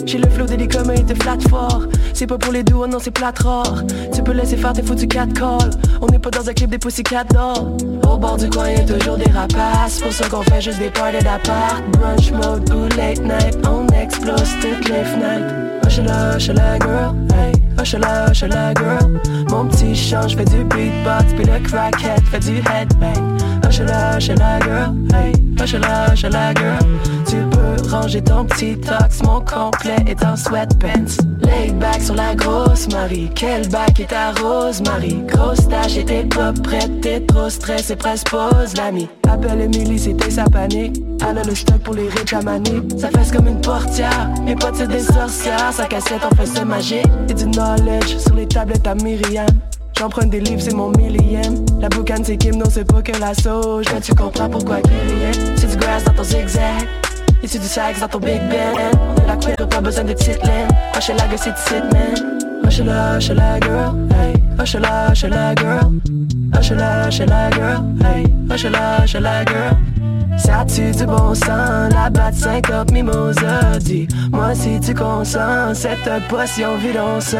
J'ai 0.05 0.19
le 0.19 0.29
flow 0.29 0.47
des 0.47 0.67
comme 0.67 0.93
il 0.97 1.05
te 1.05 1.15
flatte 1.15 1.49
fort. 1.49 1.83
C'est 2.13 2.27
pas 2.27 2.37
pour 2.37 2.53
les 2.53 2.65
doux, 2.65 2.85
non, 2.89 2.99
c'est 3.01 3.13
plate 3.13 3.39
rare. 3.39 3.85
Tu 4.13 4.21
peux 4.25 4.33
laisser 4.33 4.57
faire 4.57 4.73
tes 4.73 4.83
foutus 4.83 5.07
cat 5.07 5.29
calls. 5.29 5.71
On 6.01 6.07
n'est 6.07 6.19
pas 6.19 6.31
dans 6.31 6.49
un 6.49 6.53
clip 6.53 6.71
des 6.71 6.79
Pussycat 6.79 7.23
d'or. 7.23 7.71
Au 8.11 8.17
bord 8.17 8.37
du 8.37 8.51
coin, 8.51 8.69
y'a 8.69 8.81
toujours 8.81 9.17
des 9.17 9.31
rapaces. 9.31 10.01
Pour 10.01 10.13
ça 10.13 10.29
qu'on 10.29 10.43
fait 10.43 10.61
juste 10.61 10.81
des 10.81 10.91
parties 10.91 11.23
d'appart. 11.23 11.81
Brunch 11.93 12.33
mode 12.33 12.69
ou 12.75 12.89
late 12.97 13.23
night. 13.23 13.57
On 13.65 13.87
explose 13.95 14.51
toutes 14.61 14.89
les 14.89 15.05
fenêtres. 15.05 15.55
Usher 15.87 16.03
la, 16.03 16.37
usher 16.37 16.53
la 16.53 16.79
girl. 16.81 17.15
Hey, 17.33 17.53
usher 17.81 17.99
la, 17.99 18.29
usher 18.33 18.49
la 18.49 18.75
girl. 18.75 19.21
Mon 19.51 19.67
petit 19.69 19.95
chant, 19.95 20.27
je 20.27 20.37
fais 20.37 20.45
du 20.45 20.65
beatbox. 20.65 21.33
Puis 21.37 21.45
le 21.45 21.61
crackhead 21.61 22.25
fait 22.25 22.41
du 22.41 22.59
headbang. 22.59 23.44
Usher 23.69 23.85
la, 23.87 24.17
usher 24.19 24.37
la 24.37 24.61
girl. 24.61 24.95
Hey, 25.13 25.33
usher 25.63 25.79
la, 25.79 26.13
usher 26.13 26.31
la 26.31 26.55
girl. 26.55 26.79
Tu 27.27 27.37
peux 27.51 27.89
ranger 27.89 28.23
ton 28.23 28.45
petit 28.45 28.77
tox. 28.79 29.23
Mon 29.23 29.41
complet 29.41 29.97
est 30.07 30.23
en 30.25 30.37
sweatpants. 30.37 31.19
Laid 31.43 31.79
back 31.79 32.03
sur 32.03 32.15
la 32.15 32.35
grosse 32.35 32.89
Marie. 32.89 33.31
Quel 33.35 33.69
bac 33.69 33.99
est 34.01 34.11
ta 34.11 34.33
rose 34.33 34.83
Marie? 34.83 35.23
Grosse 35.27 35.69
tâche 35.69 35.97
et 35.97 36.05
t'es 36.05 36.25
pas 36.25 36.53
prête. 36.53 37.01
T'es 37.01 37.21
trop 37.21 37.49
stressé, 37.49 37.97
presque 37.97 38.29
pose 38.31 38.77
l'ami. 38.77 39.09
Appelle 39.29 39.61
Emily, 39.63 39.99
c'était 39.99 40.31
sa 40.31 40.45
panique. 40.45 41.03
Elle 41.29 41.39
a 41.39 41.43
le 41.43 41.55
stock 41.55 41.79
pour 41.79 41.95
les 41.95 42.09
riches 42.09 42.35
à 42.35 42.41
fesse 43.11 43.33
comme 43.33 43.49
une 43.49 43.61
portière. 43.61 44.31
Mes 44.45 44.55
potes, 44.55 44.77
c'est 44.77 44.89
des 44.89 45.01
sorcières. 45.01 45.73
Sa 45.73 45.87
cassette, 45.87 46.23
on 46.31 46.35
fait 46.35 46.47
ce. 46.47 46.65
Et 47.29 47.35
du 47.35 47.45
knowledge 47.47 48.19
sur 48.19 48.35
les 48.35 48.47
tablettes 48.47 48.87
à 48.87 48.95
Myriam. 48.95 49.47
J'emprunte 49.99 50.31
des 50.31 50.41
livres, 50.41 50.61
c'est 50.61 50.75
mon 50.75 50.91
millième. 50.91 51.65
La 51.81 51.89
boucane, 51.89 52.25
c'est 52.25 52.37
Kim, 52.37 52.57
non, 52.57 52.67
c'est 52.71 52.85
pas 52.85 53.03
que 53.03 53.13
la 53.21 53.35
sauge. 53.35 53.87
Mais 53.93 54.01
tu 54.01 54.15
comprends 54.15 54.49
pourquoi. 54.49 54.79
C'est 55.57 55.67
du 55.67 55.77
grass 55.77 56.05
dans 56.05 56.13
ton 56.15 56.25
zigzag. 56.25 56.89
Ici 57.43 57.59
du 57.59 57.67
sax 57.67 58.01
dans 58.01 58.09
ton 58.09 58.19
Big 58.19 58.41
Ben. 58.49 58.75
On 58.75 59.23
est 59.23 59.27
la 59.27 59.37
queer, 59.37 59.69
pas 59.69 59.81
besoin 59.81 60.05
de 60.05 60.15
petite 60.15 60.43
laine. 60.45 60.69
Hochelaga, 60.97 61.37
c'est 61.37 61.51
ici, 61.51 61.75
man. 61.93 62.41
Hochela, 62.65 63.17
hochela, 63.17 63.61
girl. 63.61 64.09
Hey. 64.11 64.35
Hochela, 64.59 65.11
hochela, 65.11 65.55
girl. 65.55 65.93
Hochela, 66.57 67.07
hochela, 67.07 67.51
girl. 67.53 67.85
Hey. 68.05 68.25
Hochela, 68.51 69.03
hochela, 69.03 69.45
girl. 69.45 69.77
Ça 70.37 70.65
tue 70.65 70.91
du 70.91 71.07
bon 71.07 71.35
sang, 71.35 71.89
la 71.91 72.11
batte 72.11 72.35
syncope 72.35 72.91
mimosa 72.91 73.79
Dis, 73.79 74.09
moi 74.33 74.55
si 74.55 74.81
tu 74.81 74.93
consens, 74.93 75.75
cette 75.75 76.11
potion 76.29 76.77
vidance 76.77 77.37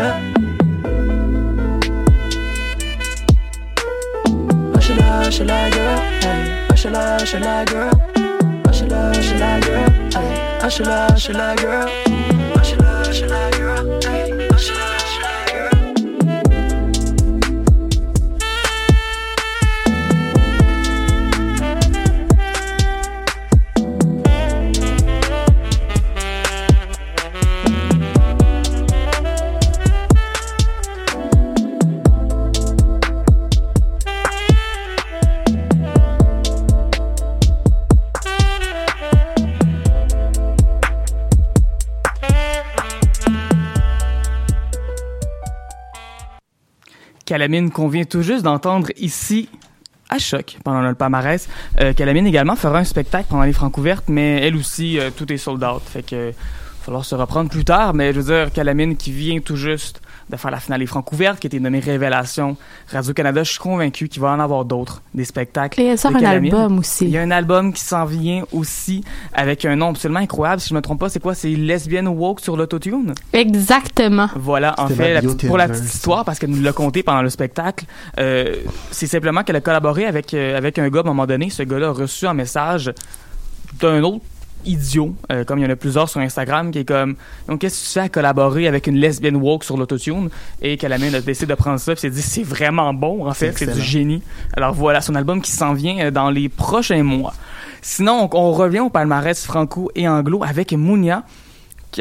Hochela, 5.35 5.67
hochela, 5.67 5.71
girl, 5.73 5.99
hey 6.23 6.67
Hochela, 6.69 7.19
hochela, 7.19 7.65
girl. 7.67 7.91
Hochela, 8.63 9.13
hochela, 9.13 9.61
girl, 9.65 9.91
hey 10.13 10.61
Hochela, 10.63 11.09
hochela, 11.11 11.57
girl 11.57 12.04
Calamine 47.35 47.73
qu'on 47.73 47.89
vient 47.89 48.05
tout 48.05 48.23
juste 48.23 48.45
d'entendre 48.45 48.91
ici 48.97 49.49
à 50.09 50.19
Choc 50.19 50.57
pendant 50.63 50.83
le 50.83 50.95
palmarès. 50.95 51.49
Euh, 51.81 51.93
Calamine 51.93 52.29
également 52.29 52.55
fera 52.55 52.79
un 52.79 52.85
spectacle 52.85 53.27
pendant 53.29 53.43
les 53.43 53.53
Francouvertes, 53.53 54.05
mais 54.07 54.47
elle 54.47 54.55
aussi, 54.55 55.01
euh, 55.01 55.11
tout 55.11 55.33
est 55.33 55.37
sold 55.37 55.65
out. 55.65 55.83
Fait 55.85 56.05
que 56.05 56.15
euh, 56.15 56.31
va 56.31 56.85
falloir 56.85 57.05
se 57.05 57.17
reprendre 57.17 57.51
plus 57.51 57.65
tard, 57.65 57.93
mais 57.93 58.13
je 58.13 58.21
veux 58.21 58.33
dire, 58.33 58.53
Calamine 58.53 58.97
qui 58.97 59.11
vient 59.11 59.41
tout 59.41 59.57
juste 59.57 60.01
de 60.31 60.37
faire 60.37 60.51
la 60.51 60.61
finale 60.61 60.81
des 60.81 60.87
Francouvertes, 60.87 61.39
qui 61.39 61.47
a 61.47 61.49
été 61.49 61.61
nommée 61.61 61.81
Révélation 61.81 62.57
Radio-Canada, 62.91 63.43
je 63.43 63.51
suis 63.51 63.59
convaincu 63.59 64.09
qu'il 64.09 64.23
va 64.23 64.31
en 64.31 64.41
avoir 64.41 64.65
d'autres, 64.65 65.03
des 65.15 65.25
spectacles. 65.25 65.81
Et 65.81 65.87
elle 65.87 65.99
sort 65.99 66.15
un 66.15 66.21
Calamine. 66.21 66.55
album 66.55 66.79
aussi. 66.79 67.05
Il 67.05 67.11
y 67.11 67.19
a 67.19 67.23
un 67.23 67.31
album 67.31 67.73
qui 67.73 67.83
s'en 67.83 68.05
vient 68.05 68.45
aussi 68.53 69.05
avec 69.33 69.65
un 69.65 69.77
nom 69.77 69.91
absolument 69.91 70.21
incroyable. 70.21 70.61
Si 70.61 70.71
je 70.71 70.75
me 70.75 70.81
trompe 70.81 71.01
pas, 71.01 71.09
c'est 71.09 71.21
quoi? 71.21 71.35
C'est 71.35 71.51
Lesbian 71.51 72.07
Woke 72.07 72.41
sur 72.41 72.57
l'autotune? 72.57 73.15
Exactement. 73.33 74.29
Voilà, 74.37 74.75
en 74.79 74.89
fait, 74.89 75.15
la 75.15 75.23
pour 75.47 75.59
la 75.59 75.69
petite 75.69 75.85
histoire, 75.85 76.25
parce 76.25 76.39
qu'elle 76.39 76.51
nous 76.51 76.63
l'a 76.63 76.73
conté 76.73 77.03
pendant 77.03 77.23
le 77.23 77.31
spectacle, 77.31 77.85
euh, 78.19 78.57
c'est 78.91 79.07
simplement 79.07 79.43
qu'elle 79.43 79.57
a 79.57 79.61
collaboré 79.61 80.07
avec, 80.07 80.35
euh, 80.35 80.57
avec 80.57 80.79
un 80.79 80.89
gars 80.89 81.01
à 81.01 81.03
un 81.03 81.07
moment 81.07 81.27
donné. 81.27 81.51
Ce 81.51 81.63
gars-là 81.63 81.89
a 81.89 81.93
reçu 81.93 82.27
un 82.27 82.35
message 82.35 82.93
d'un 83.81 84.03
autre 84.03 84.25
idiot, 84.67 85.15
euh, 85.31 85.45
comme 85.45 85.59
il 85.59 85.63
y 85.63 85.67
en 85.67 85.71
a 85.71 85.77
plusieurs 85.77 86.09
sur 86.09 86.21
Instagram, 86.21 86.71
qui 86.71 86.81
est 86.81 86.85
comme 86.85 87.17
donc 87.49 87.61
qu'est-ce 87.61 87.81
que 87.81 87.87
tu 87.87 87.93
fais 87.93 88.01
à 88.01 88.09
collaborer 88.09 88.67
avec 88.67 88.87
une 88.87 88.97
lesbienne 88.97 89.37
woke 89.37 89.65
sur 89.65 89.77
l'autotune? 89.77 90.31
Et 90.63 90.77
Calamine 90.77 91.15
a 91.15 91.21
décidé 91.21 91.47
de 91.47 91.55
prendre 91.55 91.79
ça 91.79 91.93
et 91.93 91.97
s'est 91.97 92.11
dit 92.11 92.23
c'est 92.23 92.43
vraiment 92.43 92.93
bon 92.95 93.27
en 93.27 93.35
fait 93.35 93.53
C'est 93.57 93.73
du 93.73 93.81
génie. 93.81 94.23
Alors 94.57 94.75
voilà 94.75 95.01
son 95.01 95.15
album 95.15 95.41
qui 95.41 95.51
s'en 95.51 95.73
vient 95.73 96.07
euh, 96.07 96.11
dans 96.11 96.31
les 96.31 96.49
prochains 96.49 97.03
mois. 97.03 97.35
Sinon 97.83 98.29
on, 98.33 98.39
on 98.39 98.53
revient 98.53 98.81
au 98.81 98.91
palmarès 98.91 99.45
franco 99.45 99.91
et 99.95 100.09
anglo 100.09 100.43
avec 100.43 100.73
Mounia 100.73 101.25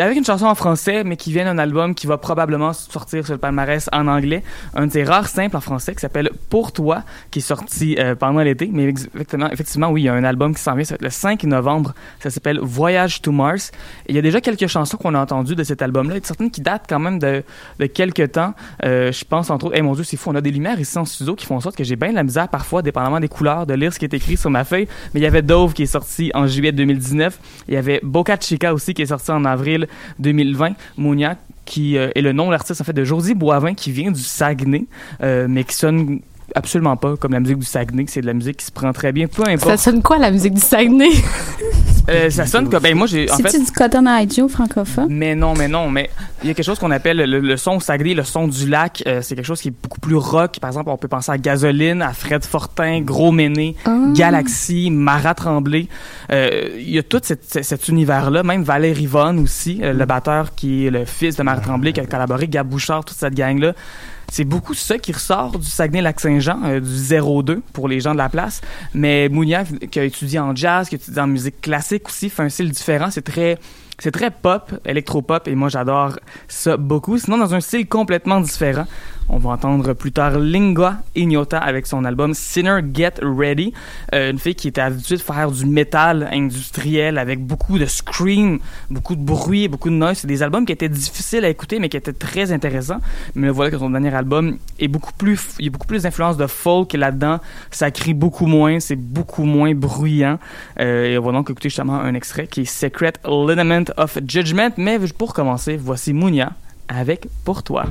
avec 0.02 0.18
une 0.18 0.26
chanson 0.26 0.46
en 0.46 0.56
français, 0.56 1.04
mais 1.04 1.18
qui 1.18 1.32
vient 1.32 1.46
d'un 1.46 1.58
album 1.58 1.94
qui 1.94 2.08
va 2.08 2.18
probablement 2.18 2.74
sortir 2.74 3.26
sur 3.26 3.34
le 3.34 3.40
palmarès 3.40 3.90
en 3.92 4.08
anglais. 4.08 4.44
Un 4.74 4.88
de 4.88 5.06
rares 5.06 5.28
simples 5.28 5.56
en 5.56 5.62
français 5.62 5.94
qui 5.94 6.02
s'appelle 6.02 6.32
Pour 6.50 6.72
toi, 6.72 7.04
qui 7.32 7.40
est 7.40 7.44
sorti 7.44 7.96
euh, 8.00 8.16
pendant 8.16 8.42
l'été. 8.42 8.70
Mais 8.72 8.86
effectivement, 8.86 9.50
effectivement, 9.52 9.90
oui, 9.90 10.02
il 10.02 10.06
y 10.06 10.10
a 10.10 10.14
un 10.14 10.24
album 10.24 10.56
qui 10.56 10.62
s'en 10.62 10.76
vient 10.76 10.86
le 11.00 11.10
5 11.10 11.44
novembre. 11.44 11.94
Ça 12.20 12.30
s'appelle 12.30 12.60
Voyage 12.62 13.22
to 13.22 13.32
Mars. 13.32 13.72
Et 14.08 14.14
il 14.14 14.16
y 14.16 14.20
a 14.20 14.22
déjà 14.22 14.42
quelques 14.42 14.68
chansons 14.68 14.98
qu'on 14.98 15.14
a 15.16 15.20
entendues 15.20 15.56
de 15.56 15.64
cet 15.64 15.82
album-là. 15.82 16.16
Il 16.16 16.20
y 16.20 16.24
a 16.24 16.26
certaines 16.26 16.52
qui 16.52 16.62
datent 16.62 16.86
quand 16.88 17.00
même 17.00 17.20
de, 17.20 17.44
de 17.80 17.86
quelques 17.86 18.32
temps. 18.32 18.54
Euh, 18.84 19.12
je 19.12 19.26
pense 19.26 19.50
entre 19.50 19.68
autres, 19.68 19.76
eh 19.78 19.82
mon 19.82 19.94
Dieu, 19.94 20.04
c'est 20.04 20.18
fou, 20.18 20.32
on 20.32 20.36
a 20.36 20.42
des 20.42 20.52
lumières 20.52 20.80
ici 20.80 20.98
en 20.98 21.06
studio 21.06 21.36
qui 21.36 21.46
font 21.46 21.56
en 21.56 21.62
sorte 21.62 21.76
que 21.76 21.84
j'ai 21.84 21.96
bien 21.96 22.10
de 22.10 22.16
la 22.16 22.24
misère 22.24 22.48
parfois, 22.48 22.82
dépendamment 22.82 23.20
des 23.20 23.28
couleurs, 23.28 23.66
de 23.66 23.74
lire 23.74 23.94
ce 23.94 24.00
qui 24.00 24.06
est 24.06 24.14
écrit 24.14 24.38
sur 24.38 24.50
ma 24.50 24.64
feuille. 24.64 24.88
Mais 25.14 25.20
il 25.20 25.24
y 25.24 25.28
avait 25.28 25.42
Dove 25.42 25.74
qui 25.74 25.84
est 25.84 25.88
sorti 25.88 26.32
en 26.34 26.48
juillet 26.48 26.72
2019. 26.72 27.40
Il 27.68 27.74
y 27.74 27.78
avait 27.78 28.00
Boca 28.04 28.38
Chica 28.40 28.74
aussi 28.74 28.94
qui 28.94 29.02
est 29.02 29.08
sorti 29.08 29.32
en 29.32 29.46
avril 29.46 29.83
2020. 30.20 30.72
Mounia 30.98 31.36
qui 31.66 31.98
euh, 31.98 32.10
est 32.16 32.22
le 32.22 32.34
nom 32.34 32.48
de 32.48 32.52
l'artiste 32.52 32.82
en 32.82 32.84
fait 32.84 32.94
de 32.94 33.04
Josie 33.04 33.36
Boivin 33.36 33.74
qui 33.74 33.92
vient 33.92 34.12
du 34.12 34.22
Saguenay, 34.22 34.86
euh, 35.22 35.48
mais 35.50 35.64
qui 35.64 35.76
sonne 35.76 36.20
absolument 36.56 36.98
pas 36.98 37.16
comme 37.16 37.32
la 37.32 37.40
musique 37.40 37.60
du 37.60 37.66
Saguenay. 37.66 38.06
C'est 38.08 38.22
de 38.22 38.26
la 38.26 38.34
musique 38.34 38.58
qui 38.58 38.66
se 38.66 38.72
prend 38.72 38.92
très 38.92 39.12
bien, 39.12 39.28
peu 39.28 39.44
Ça 39.46 39.52
importe. 39.52 39.78
sonne 39.80 40.02
quoi 40.02 40.18
la 40.18 40.30
musique 40.32 40.54
du 40.54 40.62
Saguenay? 40.62 41.10
Euh, 42.10 42.30
ça 42.30 42.46
sonne 42.46 42.70
comme 42.70 42.84
ben 42.84 42.96
moi 42.98 43.08
j'ai 43.08 43.32
en 43.32 43.38
fait 43.38 43.50
C'est-tu 43.50 43.64
du 43.66 43.72
Cotton 43.72 44.06
Eye 44.06 44.28
Joe 44.30 44.52
francophone? 44.52 45.08
mais 45.10 45.36
non, 45.36 45.54
mais 45.56 45.70
non, 45.70 45.90
mais 45.90 46.10
il 46.42 46.48
y 46.50 46.52
a 46.52 46.54
quelque 46.54 46.66
chose 46.66 46.78
qu'on 46.78 46.92
appelle 46.92 47.18
le, 47.18 47.40
le 47.40 47.58
son 47.58 47.80
Saguenay, 47.80 48.14
le 48.14 48.24
son 48.24 48.48
du 48.50 48.68
lac. 48.68 49.02
euh, 49.08 49.22
c'est 49.22 49.36
quelque 49.36 49.46
chose 49.46 49.62
qui 49.62 49.70
est 49.70 49.74
beaucoup 49.82 50.02
plus 50.02 50.16
rock. 50.16 50.60
Par 50.60 50.70
exemple, 50.70 50.90
on 50.90 50.98
peut 50.98 51.08
penser 51.08 51.32
à 51.32 51.38
Gasoline, 51.38 52.02
à 52.02 52.12
Fred 52.12 52.44
Fortin, 52.44 53.00
Gros 53.02 53.32
Méné, 53.32 53.76
Galaxy, 54.14 54.90
Marat 54.92 55.36
Tremblay. 55.36 55.88
Euh, 56.32 56.70
Il 56.78 56.90
y 56.90 56.98
a 57.00 57.04
tout 57.04 57.22
cette- 57.24 57.46
cet, 57.46 57.64
cet 57.64 57.88
univers-là. 57.88 58.44
Même 58.44 58.64
Valère 58.64 59.00
Yvonne 59.00 59.40
aussi, 59.40 59.80
euh, 59.82 59.94
le 59.94 60.06
batteur 60.06 60.56
qui 60.56 60.86
est 60.88 60.90
le 60.90 61.06
fils 61.06 61.38
de 61.38 61.44
Marat 61.44 61.62
Tremblay, 61.62 61.94
qui 61.94 62.02
a 62.02 62.06
collaboré, 62.06 62.48
Gab 62.48 62.68
Bouchard, 62.68 63.06
toute 63.06 63.18
cette 63.18 63.34
gang-là. 63.36 63.74
C'est 64.32 64.44
beaucoup 64.44 64.74
ça 64.74 64.98
qui 64.98 65.12
ressort 65.12 65.60
du 65.60 65.68
Saguenay-Lac-Saint-Jean, 65.68 66.60
euh, 66.66 66.80
du 66.80 67.44
02 67.44 67.62
pour 67.74 67.88
les 67.88 68.00
gens 68.00 68.14
de 68.14 68.18
la 68.18 68.30
place. 68.30 68.62
Mais 68.94 69.30
Mounia, 69.30 69.64
qui 69.92 70.00
a 70.00 70.04
étudié 70.04 70.40
en 70.40 70.56
jazz, 70.56 70.90
qui 70.90 70.96
a 70.96 70.98
étudié 70.98 71.22
en 71.22 71.28
musique 71.28 71.62
classique 71.62 72.08
aussi, 72.08 72.30
fait 72.30 72.44
un 72.44 72.50
style 72.50 72.72
différent. 72.72 73.10
C'est 73.12 73.22
très, 73.22 73.58
c'est 74.00 74.12
très 74.12 74.32
pop, 74.32 74.74
électropop, 74.86 75.48
et 75.48 75.56
moi 75.56 75.70
j'adore 75.70 76.20
ça 76.48 76.78
beaucoup. 76.78 77.18
Sinon, 77.18 77.38
dans 77.38 77.54
un 77.54 77.62
style 77.62 77.88
complètement 77.88 78.40
différent, 78.40 78.86
on 79.34 79.38
va 79.38 79.50
entendre 79.50 79.94
plus 79.94 80.12
tard 80.12 80.38
Lingua 80.38 80.98
Ignota 81.16 81.58
avec 81.58 81.88
son 81.88 82.06
album 82.06 82.36
Sinner 82.36 82.82
Get 82.94 83.14
Ready. 83.22 83.74
Euh, 84.14 84.30
une 84.30 84.38
fille 84.38 84.54
qui 84.54 84.68
était 84.68 84.82
habituée 84.82 85.16
de 85.16 85.22
faire 85.22 85.50
du 85.50 85.66
métal 85.66 86.30
industriel 86.32 87.18
avec 87.18 87.40
beaucoup 87.40 87.80
de 87.80 87.88
scream, 87.88 88.60
beaucoup 88.92 89.16
de 89.16 89.22
bruit, 89.24 89.68
beaucoup 89.68 89.90
de 89.90 89.96
noise. 89.96 90.20
C'est 90.20 90.28
des 90.28 90.44
albums 90.44 90.68
qui 90.68 90.72
étaient 90.72 90.88
difficiles 90.88 91.44
à 91.46 91.50
écouter, 91.50 91.80
mais 91.80 91.90
qui 91.90 91.98
étaient 91.98 92.14
très 92.14 92.52
intéressants. 92.52 93.00
Mais 93.34 93.50
voilà 93.50 93.72
que 93.72 93.80
son 93.80 93.90
dernier 93.90 94.14
album 94.14 94.58
est 94.80 94.88
beaucoup 94.88 95.14
plus, 95.14 95.56
il 95.58 95.66
y 95.66 95.68
a 95.68 95.72
beaucoup 95.72 95.88
plus 95.88 96.04
d'influence 96.04 96.38
de 96.38 96.46
folk 96.46 96.94
là-dedans. 96.94 97.40
Ça 97.72 97.90
crie 97.90 98.14
beaucoup 98.14 98.46
moins, 98.46 98.80
c'est 98.80 98.96
beaucoup 98.96 99.46
moins 99.46 99.74
bruyant. 99.74 100.38
Euh, 100.80 101.06
et 101.06 101.18
on 101.18 101.24
va 101.24 101.32
donc 101.32 101.50
écouter 101.50 101.70
justement 101.70 102.00
un 102.00 102.14
extrait 102.14 102.46
qui 102.46 102.62
est 102.62 102.66
Secret 102.66 103.14
Liniment 103.26 103.86
of 103.98 104.20
Judgment. 104.28 104.74
Mais 104.78 105.00
pour 105.18 105.34
commencer, 105.34 105.76
voici 105.76 106.14
Mounia 106.14 106.52
avec 106.88 107.28
Pour 107.44 107.64
toi. 107.64 107.86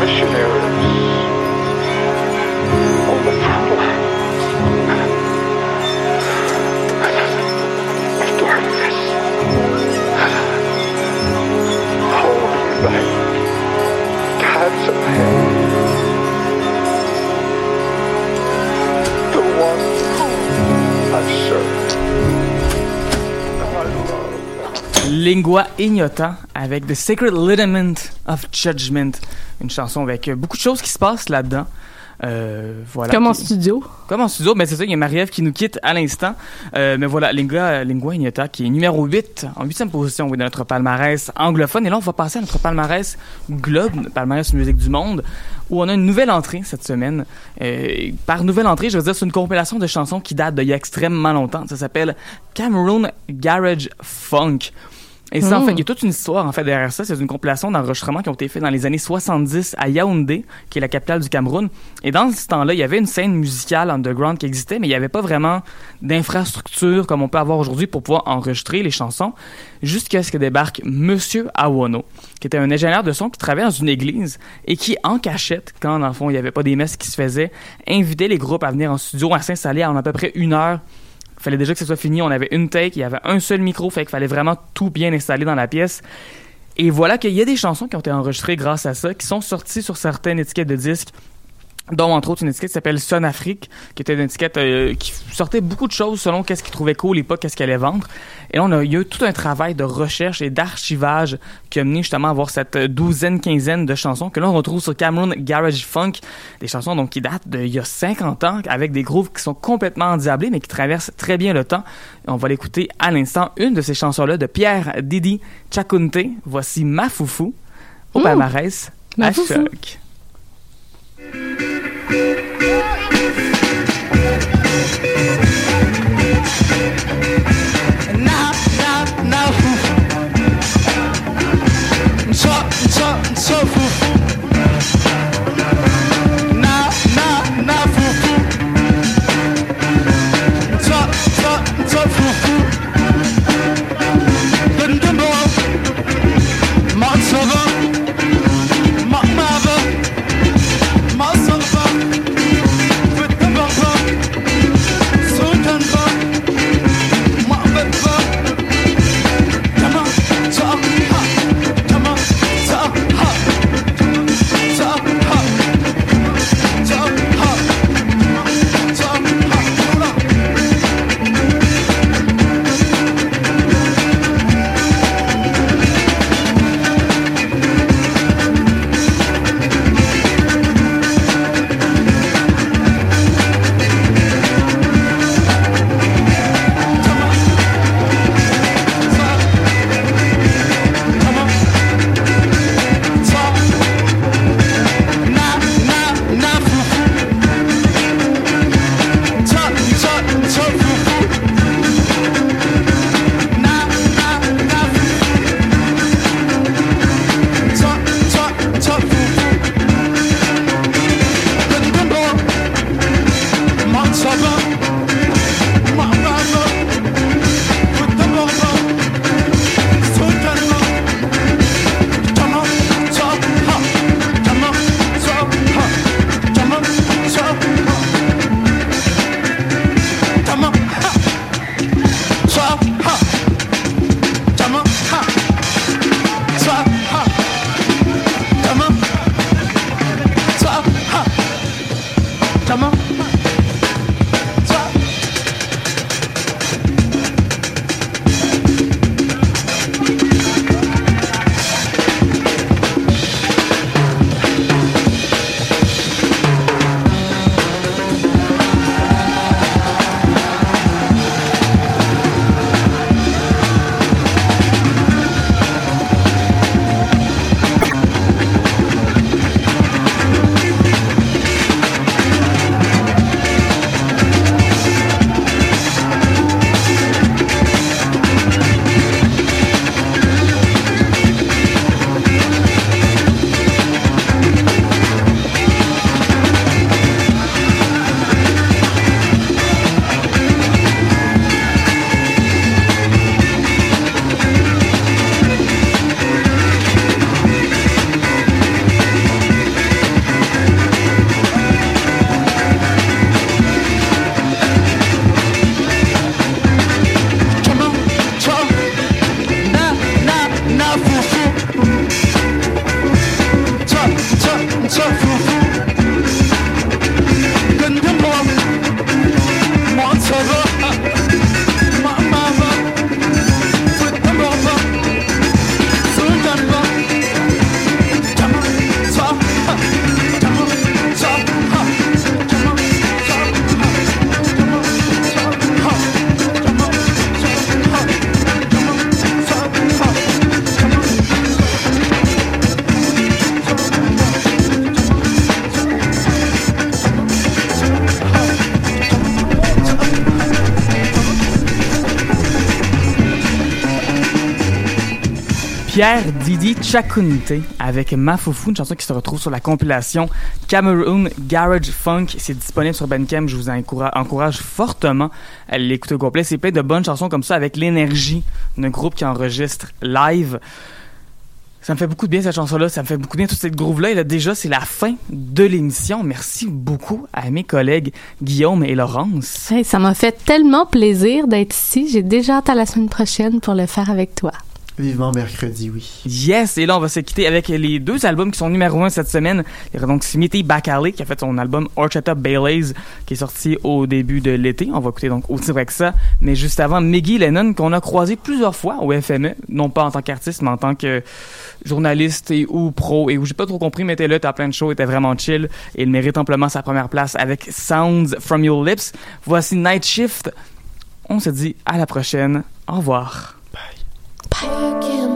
Missionaries 0.00 0.94
back. 12.84 13.14
The. 14.54 15.14
Lingua 25.10 25.68
Ignota 25.78 26.38
avec 26.54 26.86
The 26.86 26.94
Sacred 26.94 27.34
Liniment 27.34 27.94
of 28.26 28.46
Judgment. 28.52 29.20
Une 29.60 29.70
chanson 29.70 30.02
avec 30.02 30.28
euh, 30.28 30.36
beaucoup 30.36 30.56
de 30.56 30.62
choses 30.62 30.82
qui 30.82 30.90
se 30.90 30.98
passent 30.98 31.28
là-dedans. 31.28 31.66
Euh, 32.22 32.82
voilà. 32.92 33.12
Comme 33.12 33.26
en 33.26 33.34
studio. 33.34 33.82
Comme 34.06 34.20
en 34.20 34.28
studio, 34.28 34.54
mais 34.54 34.66
c'est 34.66 34.76
ça, 34.76 34.84
il 34.84 34.90
y 34.90 34.94
a 34.94 34.96
Marie-Ève 34.96 35.30
qui 35.30 35.42
nous 35.42 35.52
quitte 35.52 35.78
à 35.82 35.94
l'instant. 35.94 36.34
Euh, 36.76 36.96
mais 36.98 37.06
voilà, 37.06 37.32
Lingua, 37.32 37.84
Lingua 37.84 38.14
Ignota 38.14 38.48
qui 38.48 38.66
est 38.66 38.70
numéro 38.70 39.04
8, 39.04 39.46
en 39.56 39.64
huitième 39.64 39.90
position 39.90 40.26
oui, 40.28 40.38
de 40.38 40.42
notre 40.42 40.64
palmarès 40.64 41.32
anglophone. 41.36 41.86
Et 41.86 41.90
là, 41.90 41.96
on 41.96 42.00
va 42.00 42.12
passer 42.12 42.38
à 42.38 42.40
notre 42.40 42.58
palmarès 42.58 43.18
globe, 43.50 44.08
palmarès 44.10 44.52
musique 44.52 44.76
du 44.76 44.90
monde, 44.90 45.24
où 45.70 45.82
on 45.82 45.88
a 45.88 45.94
une 45.94 46.06
nouvelle 46.06 46.30
entrée 46.30 46.62
cette 46.64 46.84
semaine. 46.84 47.24
Euh, 47.60 48.10
par 48.26 48.44
nouvelle 48.44 48.66
entrée, 48.66 48.90
je 48.90 48.98
veux 48.98 49.04
dire, 49.04 49.14
c'est 49.14 49.24
une 49.24 49.32
compilation 49.32 49.78
de 49.78 49.86
chansons 49.86 50.20
qui 50.20 50.34
date 50.34 50.54
d'il 50.54 50.68
y 50.68 50.72
a 50.72 50.76
extrêmement 50.76 51.32
longtemps. 51.32 51.64
Ça 51.68 51.76
s'appelle 51.76 52.14
Cameroon 52.54 53.10
Garage 53.28 53.90
Funk. 54.02 54.58
Et 55.32 55.40
ça, 55.40 55.58
en 55.58 55.64
fait, 55.64 55.72
il 55.72 55.78
y 55.78 55.82
a 55.82 55.84
toute 55.84 56.02
une 56.02 56.10
histoire, 56.10 56.46
en 56.46 56.52
fait, 56.52 56.64
derrière 56.64 56.92
ça. 56.92 57.04
C'est 57.04 57.18
une 57.18 57.26
compilation 57.26 57.70
d'enregistrements 57.70 58.22
qui 58.22 58.28
ont 58.28 58.34
été 58.34 58.46
faits 58.46 58.62
dans 58.62 58.70
les 58.70 58.86
années 58.86 58.98
70 58.98 59.74
à 59.78 59.88
Yaoundé, 59.88 60.44
qui 60.70 60.78
est 60.78 60.80
la 60.80 60.88
capitale 60.88 61.20
du 61.20 61.28
Cameroun. 61.28 61.70
Et 62.04 62.12
dans 62.12 62.30
ce 62.30 62.46
temps-là, 62.46 62.72
il 62.72 62.78
y 62.78 62.82
avait 62.82 62.98
une 62.98 63.06
scène 63.06 63.34
musicale 63.34 63.90
underground 63.90 64.38
qui 64.38 64.46
existait, 64.46 64.78
mais 64.78 64.86
il 64.86 64.90
n'y 64.90 64.96
avait 64.96 65.08
pas 65.08 65.22
vraiment 65.22 65.62
d'infrastructure 66.02 67.06
comme 67.06 67.22
on 67.22 67.28
peut 67.28 67.38
avoir 67.38 67.58
aujourd'hui 67.58 67.86
pour 67.86 68.02
pouvoir 68.02 68.22
enregistrer 68.26 68.82
les 68.82 68.90
chansons, 68.90 69.32
jusqu'à 69.82 70.22
ce 70.22 70.30
que 70.30 70.38
débarque 70.38 70.82
Monsieur 70.84 71.48
Awono, 71.54 72.04
qui 72.40 72.46
était 72.46 72.58
un 72.58 72.70
ingénieur 72.70 73.02
de 73.02 73.12
son 73.12 73.28
qui 73.28 73.38
travaillait 73.38 73.66
dans 73.66 73.74
une 73.74 73.88
église 73.88 74.38
et 74.66 74.76
qui, 74.76 74.96
en 75.02 75.18
cachette, 75.18 75.74
quand, 75.80 75.98
dans 75.98 76.06
le 76.06 76.12
fond, 76.12 76.30
il 76.30 76.34
n'y 76.34 76.38
avait 76.38 76.52
pas 76.52 76.62
des 76.62 76.76
messes 76.76 76.96
qui 76.96 77.08
se 77.08 77.16
faisaient, 77.16 77.50
invitait 77.88 78.28
les 78.28 78.38
groupes 78.38 78.62
à 78.62 78.70
venir 78.70 78.92
en 78.92 78.98
studio, 78.98 79.34
à 79.34 79.40
s'installer 79.40 79.84
en 79.84 79.96
à 79.96 80.02
peu 80.02 80.12
près 80.12 80.32
une 80.34 80.52
heure 80.52 80.80
fallait 81.44 81.56
déjà 81.56 81.72
que 81.72 81.78
ce 81.78 81.84
soit 81.84 81.96
fini. 81.96 82.22
On 82.22 82.28
avait 82.28 82.48
une 82.50 82.68
take, 82.68 82.96
il 82.96 83.00
y 83.00 83.04
avait 83.04 83.20
un 83.24 83.40
seul 83.40 83.60
micro, 83.60 83.90
fait 83.90 84.02
qu'il 84.02 84.10
fallait 84.10 84.26
vraiment 84.26 84.56
tout 84.74 84.90
bien 84.90 85.12
installer 85.12 85.44
dans 85.44 85.54
la 85.54 85.68
pièce. 85.68 86.02
Et 86.76 86.90
voilà 86.90 87.18
qu'il 87.18 87.32
y 87.32 87.40
a 87.40 87.44
des 87.44 87.56
chansons 87.56 87.86
qui 87.86 87.94
ont 87.96 88.00
été 88.00 88.10
enregistrées 88.10 88.56
grâce 88.56 88.86
à 88.86 88.94
ça, 88.94 89.14
qui 89.14 89.26
sont 89.26 89.40
sorties 89.40 89.82
sur 89.82 89.96
certaines 89.96 90.40
étiquettes 90.40 90.68
de 90.68 90.76
disques 90.76 91.10
dont 91.92 92.12
entre 92.12 92.30
autres 92.30 92.42
une 92.42 92.48
étiquette 92.48 92.70
qui 92.70 92.74
s'appelle 92.74 92.98
Sun 92.98 93.24
Afrique, 93.24 93.68
qui 93.94 94.02
était 94.02 94.14
une 94.14 94.20
étiquette 94.20 94.56
euh, 94.56 94.94
qui 94.94 95.12
sortait 95.32 95.60
beaucoup 95.60 95.86
de 95.86 95.92
choses 95.92 96.20
selon 96.20 96.42
qu'est-ce 96.42 96.62
qu'ils 96.62 96.72
trouvaient 96.72 96.94
cool 96.94 97.18
et 97.18 97.22
pas 97.22 97.36
qu'est-ce 97.36 97.56
qu'elle 97.56 97.70
allait 97.70 97.76
vendre. 97.76 98.06
Et 98.52 98.56
là, 98.56 98.64
on 98.64 98.72
a, 98.72 98.82
il 98.84 98.92
y 98.92 98.96
a 98.96 99.00
eu 99.00 99.04
tout 99.04 99.24
un 99.24 99.32
travail 99.32 99.74
de 99.74 99.84
recherche 99.84 100.40
et 100.40 100.48
d'archivage 100.48 101.38
qui 101.68 101.80
a 101.80 101.84
mené 101.84 102.02
justement 102.02 102.28
à 102.28 102.30
avoir 102.30 102.50
cette 102.50 102.78
douzaine, 102.78 103.40
quinzaine 103.40 103.84
de 103.84 103.94
chansons 103.94 104.30
que 104.30 104.40
là, 104.40 104.48
on 104.48 104.54
retrouve 104.54 104.80
sur 104.80 104.96
Cameron 104.96 105.32
Garage 105.36 105.84
Funk, 105.84 106.12
des 106.60 106.68
chansons 106.68 106.96
donc 106.96 107.10
qui 107.10 107.20
datent 107.20 107.46
d'il 107.46 107.66
y 107.66 107.78
a 107.78 107.84
50 107.84 108.44
ans, 108.44 108.60
avec 108.66 108.92
des 108.92 109.02
grooves 109.02 109.30
qui 109.32 109.42
sont 109.42 109.54
complètement 109.54 110.06
endiablés, 110.06 110.50
mais 110.50 110.60
qui 110.60 110.68
traversent 110.68 111.12
très 111.16 111.36
bien 111.36 111.52
le 111.52 111.64
temps. 111.64 111.84
Et 112.26 112.30
on 112.30 112.36
va 112.36 112.48
l'écouter 112.48 112.88
à 112.98 113.10
l'instant, 113.10 113.50
une 113.58 113.74
de 113.74 113.82
ces 113.82 113.94
chansons-là 113.94 114.38
de 114.38 114.46
Pierre 114.46 114.94
Didi 115.02 115.40
Chakunte. 115.70 116.16
Voici 116.46 116.84
Ma 116.84 117.08
Foufou 117.08 117.54
au 118.14 118.20
Mmh. 118.20 118.22
palmarès 118.22 118.92
Ma 119.16 119.26
à. 119.26 119.32
Choc. 119.32 119.98
baby. 123.14 123.53
Pierre 355.94 356.32
Didi 356.44 356.74
Chakunte 356.82 357.52
avec 357.78 358.14
Mafoufou, 358.14 358.70
une 358.70 358.76
chanson 358.76 358.96
qui 358.96 359.06
se 359.06 359.12
retrouve 359.12 359.40
sur 359.40 359.52
la 359.52 359.60
compilation 359.60 360.28
Cameroon 360.66 361.28
Garage 361.38 361.86
Funk. 361.86 362.26
C'est 362.36 362.58
disponible 362.58 362.96
sur 362.96 363.06
Bandcamp. 363.06 363.46
Je 363.46 363.54
vous 363.54 363.68
encourage, 363.70 364.56
fortement 364.56 365.30
à 365.68 365.78
l'écouter 365.78 366.16
au 366.16 366.18
complet. 366.18 366.42
C'est 366.42 366.58
plein 366.58 366.72
de 366.72 366.82
bonnes 366.82 367.04
chansons 367.04 367.28
comme 367.28 367.44
ça 367.44 367.54
avec 367.54 367.76
l'énergie 367.76 368.42
d'un 368.76 368.90
groupe 368.90 369.14
qui 369.14 369.24
enregistre 369.24 369.92
live. 370.02 370.58
Ça 371.80 371.94
me 371.94 371.98
fait 372.00 372.08
beaucoup 372.08 372.26
de 372.26 372.32
bien 372.32 372.42
cette 372.42 372.56
chanson-là, 372.56 372.88
ça 372.88 373.02
me 373.02 373.06
fait 373.06 373.16
beaucoup 373.16 373.36
de 373.36 373.42
bien 373.42 373.46
toute 373.46 373.60
cette 373.60 373.76
groove-là. 373.76 374.10
Et 374.10 374.14
là, 374.14 374.24
déjà, 374.24 374.56
c'est 374.56 374.68
la 374.68 374.80
fin 374.80 375.14
de 375.30 375.62
l'émission. 375.62 376.24
Merci 376.24 376.66
beaucoup 376.68 377.28
à 377.32 377.48
mes 377.50 377.62
collègues 377.62 378.12
Guillaume 378.42 378.82
et 378.82 378.96
Laurence. 378.96 379.72
Ça 379.84 379.98
m'a 380.00 380.14
fait 380.14 380.44
tellement 380.44 380.86
plaisir 380.86 381.46
d'être 381.46 381.72
ici. 381.72 382.08
J'ai 382.10 382.24
déjà 382.24 382.56
hâte 382.56 382.68
à 382.68 382.74
la 382.74 382.84
semaine 382.84 383.08
prochaine 383.08 383.60
pour 383.60 383.74
le 383.74 383.86
faire 383.86 384.10
avec 384.10 384.34
toi. 384.34 384.50
Vivement 384.96 385.32
mercredi, 385.32 385.90
oui. 385.90 386.22
Yes, 386.24 386.78
et 386.78 386.86
là 386.86 386.96
on 386.96 387.00
va 387.00 387.08
se 387.08 387.18
quitter 387.18 387.48
avec 387.48 387.66
les 387.66 387.98
deux 387.98 388.24
albums 388.26 388.52
qui 388.52 388.58
sont 388.58 388.70
numéro 388.70 389.02
un 389.02 389.08
cette 389.08 389.28
semaine. 389.28 389.64
Il 389.92 389.96
y 389.96 389.98
aura 389.98 390.06
donc 390.06 390.22
Smithy 390.22 390.62
Bacallé 390.62 391.12
qui 391.12 391.20
a 391.20 391.26
fait 391.26 391.40
son 391.40 391.58
album 391.58 391.88
Horchata 391.96 392.36
Baileys 392.36 392.92
qui 393.26 393.34
est 393.34 393.38
sorti 393.38 393.76
au 393.82 394.06
début 394.06 394.40
de 394.40 394.52
l'été. 394.52 394.88
On 394.94 395.00
va 395.00 395.10
écouter 395.10 395.28
donc 395.28 395.50
aussi 395.50 395.70
avec 395.70 395.90
ça. 395.90 396.14
Mais 396.40 396.54
juste 396.54 396.78
avant, 396.78 397.00
Maggie 397.00 397.38
Lennon 397.38 397.74
qu'on 397.74 397.92
a 397.92 398.00
croisé 398.00 398.36
plusieurs 398.36 398.76
fois 398.76 398.98
au 399.02 399.10
FME, 399.20 399.56
non 399.68 399.90
pas 399.90 400.04
en 400.04 400.12
tant 400.12 400.22
qu'artiste 400.22 400.62
mais 400.62 400.70
en 400.70 400.76
tant 400.76 400.94
que 400.94 401.24
journaliste 401.84 402.52
et 402.52 402.64
ou 402.68 402.92
pro 402.92 403.30
et 403.30 403.36
où 403.36 403.44
j'ai 403.44 403.54
pas 403.54 403.66
trop 403.66 403.80
compris 403.80 404.04
mais 404.04 404.12
était 404.12 404.28
là, 404.28 404.38
t'as 404.38 404.52
plein 404.52 404.68
de 404.68 404.74
shows, 404.74 404.92
était 404.92 405.06
vraiment 405.06 405.36
chill 405.36 405.68
et 405.96 406.04
il 406.04 406.10
mérite 406.10 406.38
amplement 406.38 406.68
sa 406.68 406.84
première 406.84 407.08
place 407.08 407.34
avec 407.34 407.68
Sounds 407.68 408.36
From 408.38 408.62
Your 408.62 408.84
Lips. 408.84 409.12
Voici 409.44 409.74
Night 409.74 410.04
Shift. 410.04 410.52
On 411.28 411.40
se 411.40 411.50
dit 411.50 411.74
à 411.84 411.98
la 411.98 412.06
prochaine. 412.06 412.62
Au 412.86 412.98
revoir. 412.98 413.53
Bye. 414.54 415.33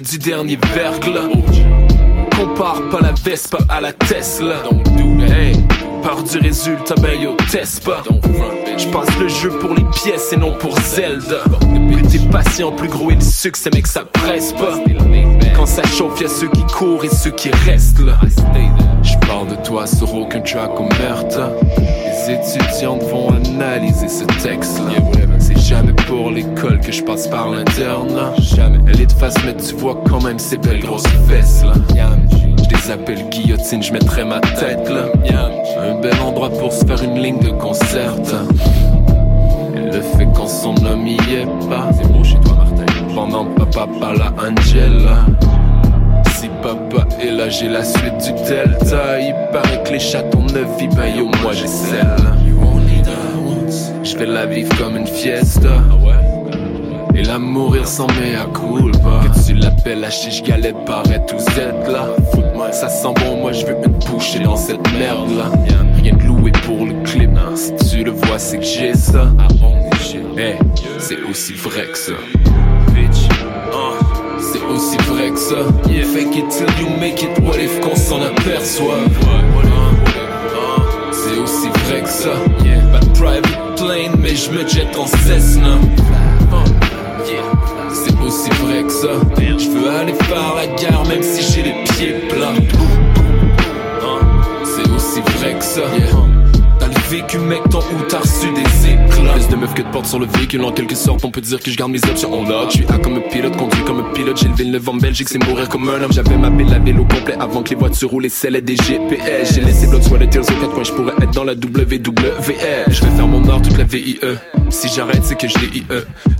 Du 0.00 0.18
dernier 0.18 0.58
verglas. 0.74 1.28
Compare 2.36 2.82
pas 2.90 3.00
la 3.00 3.12
Vespa 3.24 3.58
à 3.68 3.80
la 3.80 3.92
Tesla. 3.92 4.62
Hey, 5.20 5.54
du 5.54 6.38
résultat, 6.38 6.94
ben 6.96 7.20
yo. 7.20 7.36
Je 7.50 8.88
passe 8.88 9.18
le 9.18 9.28
jeu 9.28 9.50
pour 9.58 9.74
les 9.74 9.84
pièces 9.84 10.32
et 10.32 10.36
non 10.36 10.54
pour 10.58 10.78
Zelda. 10.80 11.42
Plus 11.92 12.02
t'es 12.02 12.18
patient, 12.30 12.72
plus 12.72 12.88
gros 12.88 13.10
est 13.10 13.16
le 13.16 13.20
succès, 13.20 13.70
que 13.70 13.88
ça 13.88 14.04
presse 14.04 14.52
pas. 14.52 14.78
Quand 15.56 15.66
ça 15.66 15.82
chauffe, 15.86 16.20
y'a 16.20 16.28
ceux 16.28 16.48
qui 16.48 16.62
courent 16.64 17.04
et 17.04 17.08
ceux 17.08 17.32
qui 17.32 17.50
restent. 17.66 17.98
Parle 19.28 19.48
de 19.48 19.56
toi 19.56 19.86
sur 19.86 20.14
aucun 20.14 20.40
track 20.40 20.70
meurtre. 20.98 21.52
Les 21.78 22.34
étudiantes 22.34 23.02
vont 23.04 23.28
analyser 23.28 24.08
ce 24.08 24.24
texte-là. 24.24 25.02
C'est 25.38 25.58
jamais 25.58 25.92
pour 25.92 26.30
l'école 26.30 26.80
que 26.80 26.90
je 26.90 27.02
passe 27.02 27.28
par 27.28 27.50
l'interne. 27.50 28.32
Jamais. 28.38 28.78
Elle 28.88 29.02
est 29.02 29.06
de 29.06 29.12
face, 29.12 29.34
mais 29.44 29.54
tu 29.54 29.74
vois 29.74 30.02
quand 30.08 30.22
même 30.24 30.38
ces 30.38 30.56
belles 30.56 30.80
grosses 30.80 31.06
fesses 31.28 31.62
là. 31.62 31.74
Je 32.70 32.74
les 32.74 32.90
appelle 32.90 33.28
guillotine, 33.28 33.82
je 33.82 33.92
mettrai 33.92 34.24
ma 34.24 34.40
tête 34.40 34.88
là. 34.88 35.04
Un 35.78 36.00
bel 36.00 36.18
endroit 36.20 36.48
pour 36.48 36.72
se 36.72 36.86
faire 36.86 37.02
une 37.02 37.20
ligne 37.22 37.40
de 37.40 37.50
concert. 37.50 38.14
Et 39.76 39.94
le 39.94 40.00
fait 40.00 40.26
qu'on 40.34 40.46
son 40.46 40.74
homme 40.86 41.06
y 41.06 41.16
est 41.16 41.68
pas. 41.68 41.90
C'est 41.92 42.10
beau 42.10 42.24
chez 42.24 42.40
toi, 42.40 42.54
Martin. 42.54 42.86
Pendant 43.14 43.44
papa 43.44 43.86
parle 44.00 44.22
à 44.22 44.32
Angela. 44.42 45.26
Papa 46.68 47.08
est 47.18 47.30
là, 47.30 47.48
j'ai 47.48 47.66
la 47.66 47.82
suite 47.82 48.18
du 48.22 48.32
Delta. 48.46 49.18
Il 49.18 49.34
paraît 49.50 49.82
que 49.84 49.92
les 49.92 49.98
chatons 49.98 50.42
ne 50.42 50.78
vivent 50.78 50.94
pas, 50.94 51.08
yo, 51.08 51.30
moi 51.42 51.54
j'ai 51.54 51.66
celle. 51.66 52.14
Je 54.04 54.18
vais 54.18 54.26
la 54.26 54.44
vivre 54.44 54.76
comme 54.76 54.98
une 54.98 55.06
fiesta. 55.06 55.82
Et 57.14 57.22
la 57.22 57.38
mourir 57.38 57.88
sans 57.88 58.06
mea 58.08 58.44
culpa 58.52 59.22
Que 59.22 59.46
tu 59.46 59.54
l'appelles 59.54 60.00
la 60.00 60.10
chiche 60.10 60.42
galette 60.42 60.76
paraît 60.84 61.24
tout 61.26 61.38
Z 61.38 61.56
là. 61.90 62.10
Ça 62.72 62.90
sent 62.90 63.14
bon, 63.16 63.40
moi 63.40 63.52
je 63.52 63.64
veux 63.64 63.76
une 63.86 63.92
bouchée 63.92 64.40
dans 64.40 64.56
cette 64.56 64.92
merde 64.92 65.30
là. 65.38 65.50
Rien 65.94 66.12
de 66.12 66.22
loué 66.22 66.52
pour 66.66 66.84
le 66.84 67.02
clip. 67.02 67.30
Si 67.54 67.74
tu 67.90 68.04
le 68.04 68.10
vois 68.10 68.38
c'est 68.38 68.58
que 68.58 68.64
j'ai 68.64 68.92
ça. 68.94 69.30
Hey, 70.36 70.56
c'est 70.98 71.22
aussi 71.30 71.54
vrai 71.54 71.86
que 71.90 71.96
ça 71.96 72.12
aussi 74.78 74.96
vrai 75.08 75.30
que 75.30 75.38
ça 75.38 75.56
yeah. 75.90 76.04
Fake 76.04 76.36
it 76.36 76.48
till 76.50 76.70
you 76.80 76.88
make 77.00 77.20
it 77.22 77.30
What 77.42 77.58
if 77.58 77.80
qu'on 77.80 77.96
s'en 77.96 78.22
aperçoit 78.22 79.00
C'est 81.10 81.38
aussi 81.40 81.68
vrai 81.86 82.02
que 82.02 82.08
ça 82.08 82.34
yeah. 82.64 82.80
Pas 82.92 83.00
de 83.00 83.10
private 83.18 83.76
plane 83.76 84.16
mais 84.20 84.36
je 84.36 84.50
me 84.50 84.66
jette 84.68 84.96
en 84.96 85.06
Cessna. 85.06 85.78
C'est 87.92 88.14
aussi 88.24 88.50
vrai 88.62 88.84
que 88.84 88.92
ça. 88.92 89.08
Je 89.38 89.68
veux 89.70 89.90
aller 89.90 90.14
faire 90.14 90.54
la 90.54 90.66
guerre 90.76 91.04
même 91.08 91.22
si 91.22 91.42
j'ai 91.52 91.62
les 91.62 91.84
pieds 91.84 92.28
plats. 92.28 92.54
C'est 94.64 94.90
aussi 94.90 95.20
vrai 95.38 95.54
que 95.58 95.64
ça. 95.64 95.82
Le 97.10 97.16
vécu, 97.16 97.38
mec, 97.38 97.62
tant 97.70 97.78
où 97.78 98.02
t'as 98.06 98.18
reçu 98.18 98.52
des 98.52 98.90
éclats. 98.90 99.32
Plus 99.32 99.48
de 99.48 99.56
meufs 99.56 99.72
que 99.72 99.80
de 99.80 99.90
portes 99.90 100.06
sur 100.06 100.18
le 100.18 100.26
véhicule, 100.26 100.62
en 100.62 100.72
quelque 100.72 100.94
sorte, 100.94 101.24
on 101.24 101.30
peut 101.30 101.40
dire 101.40 101.58
que 101.58 101.70
je 101.70 101.76
garde 101.76 101.90
mes 101.90 102.04
options 102.04 102.32
en 102.34 102.46
lock. 102.46 102.66
Je 102.70 102.76
suis 102.76 102.86
A 102.88 102.98
comme 102.98 103.14
un 103.14 103.20
pilote, 103.20 103.56
conduit 103.56 103.82
comme 103.84 104.00
un 104.00 104.12
pilote. 104.12 104.36
J'ai 104.38 104.48
levé 104.48 104.64
le 104.64 104.78
vent 104.78 104.92
en 104.92 104.96
Belgique, 104.96 105.28
c'est 105.30 105.42
mourir 105.42 105.70
comme 105.70 105.88
un 105.88 106.02
homme. 106.02 106.12
J'avais 106.12 106.36
ma 106.36 106.50
belle 106.50 106.72
à 106.74 106.78
vélo 106.78 107.04
complet 107.04 107.34
avant 107.40 107.62
que 107.62 107.70
les 107.70 107.76
voitures 107.76 108.10
roulent 108.10 108.26
et 108.26 108.28
celles 108.28 108.60
des 108.62 108.76
GPS. 108.76 109.54
J'ai 109.54 109.62
laissé 109.62 109.86
blood 109.86 110.02
soit 110.02 110.18
les 110.18 110.28
tears 110.28 110.42
aux 110.42 110.60
quatre 110.60 110.72
coins, 110.72 110.84
je 110.84 110.92
pourrais 110.92 111.14
être 111.22 111.30
dans 111.30 111.44
la 111.44 111.54
WWF. 111.54 112.52
Je 112.88 113.04
vais 113.04 113.10
faire 113.16 113.26
mon 113.26 113.48
art 113.48 113.62
toute 113.62 113.78
la 113.78 113.84
VIE. 113.84 114.20
Si 114.68 114.88
j'arrête, 114.88 115.24
c'est 115.24 115.38
que 115.38 115.48
je 115.48 115.58
l'ai 115.60 115.78
IE. 115.78 115.84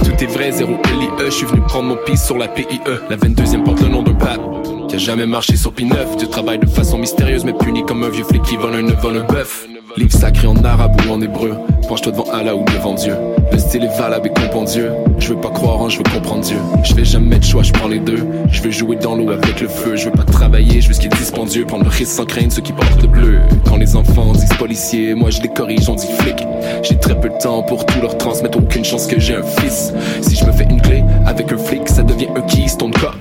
Tout 0.04 0.22
est 0.22 0.26
vrai, 0.26 0.52
zéro 0.52 0.72
LIE. 0.72 1.08
Je 1.24 1.30
suis 1.30 1.46
venu 1.46 1.62
prendre 1.62 1.88
mon 1.88 1.96
piste 1.96 2.26
sur 2.26 2.36
la 2.36 2.48
PIE. 2.48 2.80
La 3.08 3.16
22e 3.16 3.62
porte 3.62 3.80
le 3.80 3.88
nom 3.88 4.02
d'un 4.02 4.14
pape. 4.14 4.40
Qui 4.88 4.96
a 4.96 4.98
jamais 4.98 5.26
marché 5.26 5.56
sur 5.56 5.72
P9 5.72 6.18
Tu 6.18 6.28
travailles 6.28 6.58
de 6.58 6.66
façon 6.66 6.98
mystérieuse 6.98 7.44
mais 7.44 7.54
puni 7.54 7.86
comme 7.86 8.04
un 8.04 8.10
vieux 8.10 8.24
flic 8.24 8.42
qui 8.42 8.56
vole 8.56 8.74
un 8.74 8.86
œuf, 8.88 9.00
vole 9.00 9.18
un 9.18 9.24
bœuf 9.24 9.66
Livre 9.98 10.12
sacré 10.12 10.46
en 10.46 10.54
arabe 10.62 10.96
ou 11.04 11.10
en 11.10 11.20
hébreu. 11.20 11.56
Penche-toi 11.88 12.12
devant 12.12 12.30
Allah 12.30 12.54
ou 12.54 12.62
devant 12.66 12.94
Dieu. 12.94 13.14
Le 13.50 13.58
style 13.58 13.82
est 13.82 13.98
valable 13.98 14.28
et 14.28 14.40
compendieux 14.40 14.92
Je 15.18 15.30
veux 15.30 15.40
pas 15.40 15.50
croire 15.50 15.80
en, 15.80 15.88
je 15.88 15.98
veux 15.98 16.04
comprendre 16.04 16.44
Dieu. 16.44 16.58
Je 16.84 16.94
vais 16.94 17.04
jamais 17.04 17.40
de 17.40 17.44
choix, 17.44 17.64
je 17.64 17.72
prends 17.72 17.88
les 17.88 17.98
deux. 17.98 18.24
Je 18.48 18.62
veux 18.62 18.70
jouer 18.70 18.94
dans 18.94 19.16
l'eau 19.16 19.32
avec 19.32 19.60
le 19.60 19.66
feu. 19.66 19.96
Je 19.96 20.04
veux 20.04 20.12
pas 20.12 20.22
travailler, 20.22 20.80
je 20.80 20.86
veux 20.86 20.94
ce 20.94 21.00
qui 21.00 21.06
est 21.06 21.16
dispendieux. 21.18 21.64
Prendre 21.64 21.82
le 21.82 21.90
risque 21.90 22.12
sans 22.12 22.26
craindre 22.26 22.52
ceux 22.52 22.62
qui 22.62 22.72
portent 22.72 23.02
le 23.02 23.08
bleu. 23.08 23.40
Quand 23.66 23.76
les 23.76 23.96
enfants 23.96 24.30
disent 24.34 24.56
policier 24.56 25.16
Moi 25.16 25.30
je 25.30 25.42
les 25.42 25.48
corrige, 25.48 25.88
on 25.88 25.96
dit 25.96 26.06
flic. 26.20 26.46
J'ai 26.84 26.96
très 26.96 27.18
peu 27.18 27.28
de 27.28 27.38
temps 27.38 27.64
pour 27.64 27.84
tout 27.84 28.00
leur 28.00 28.16
transmettre. 28.16 28.56
Aucune 28.56 28.84
chance 28.84 29.08
que 29.08 29.18
j'ai 29.18 29.34
un 29.34 29.42
fils. 29.42 29.92
Si 30.20 30.36
je 30.36 30.44
me 30.44 30.52
fais 30.52 30.68
une 30.70 30.80
clé 30.80 31.02
avec 31.26 31.50
un 31.50 31.58
flic 31.58 31.88
Ça 31.88 32.04
devient 32.04 32.28
un 32.36 32.42
keystone 32.42 32.92
cop 32.92 33.16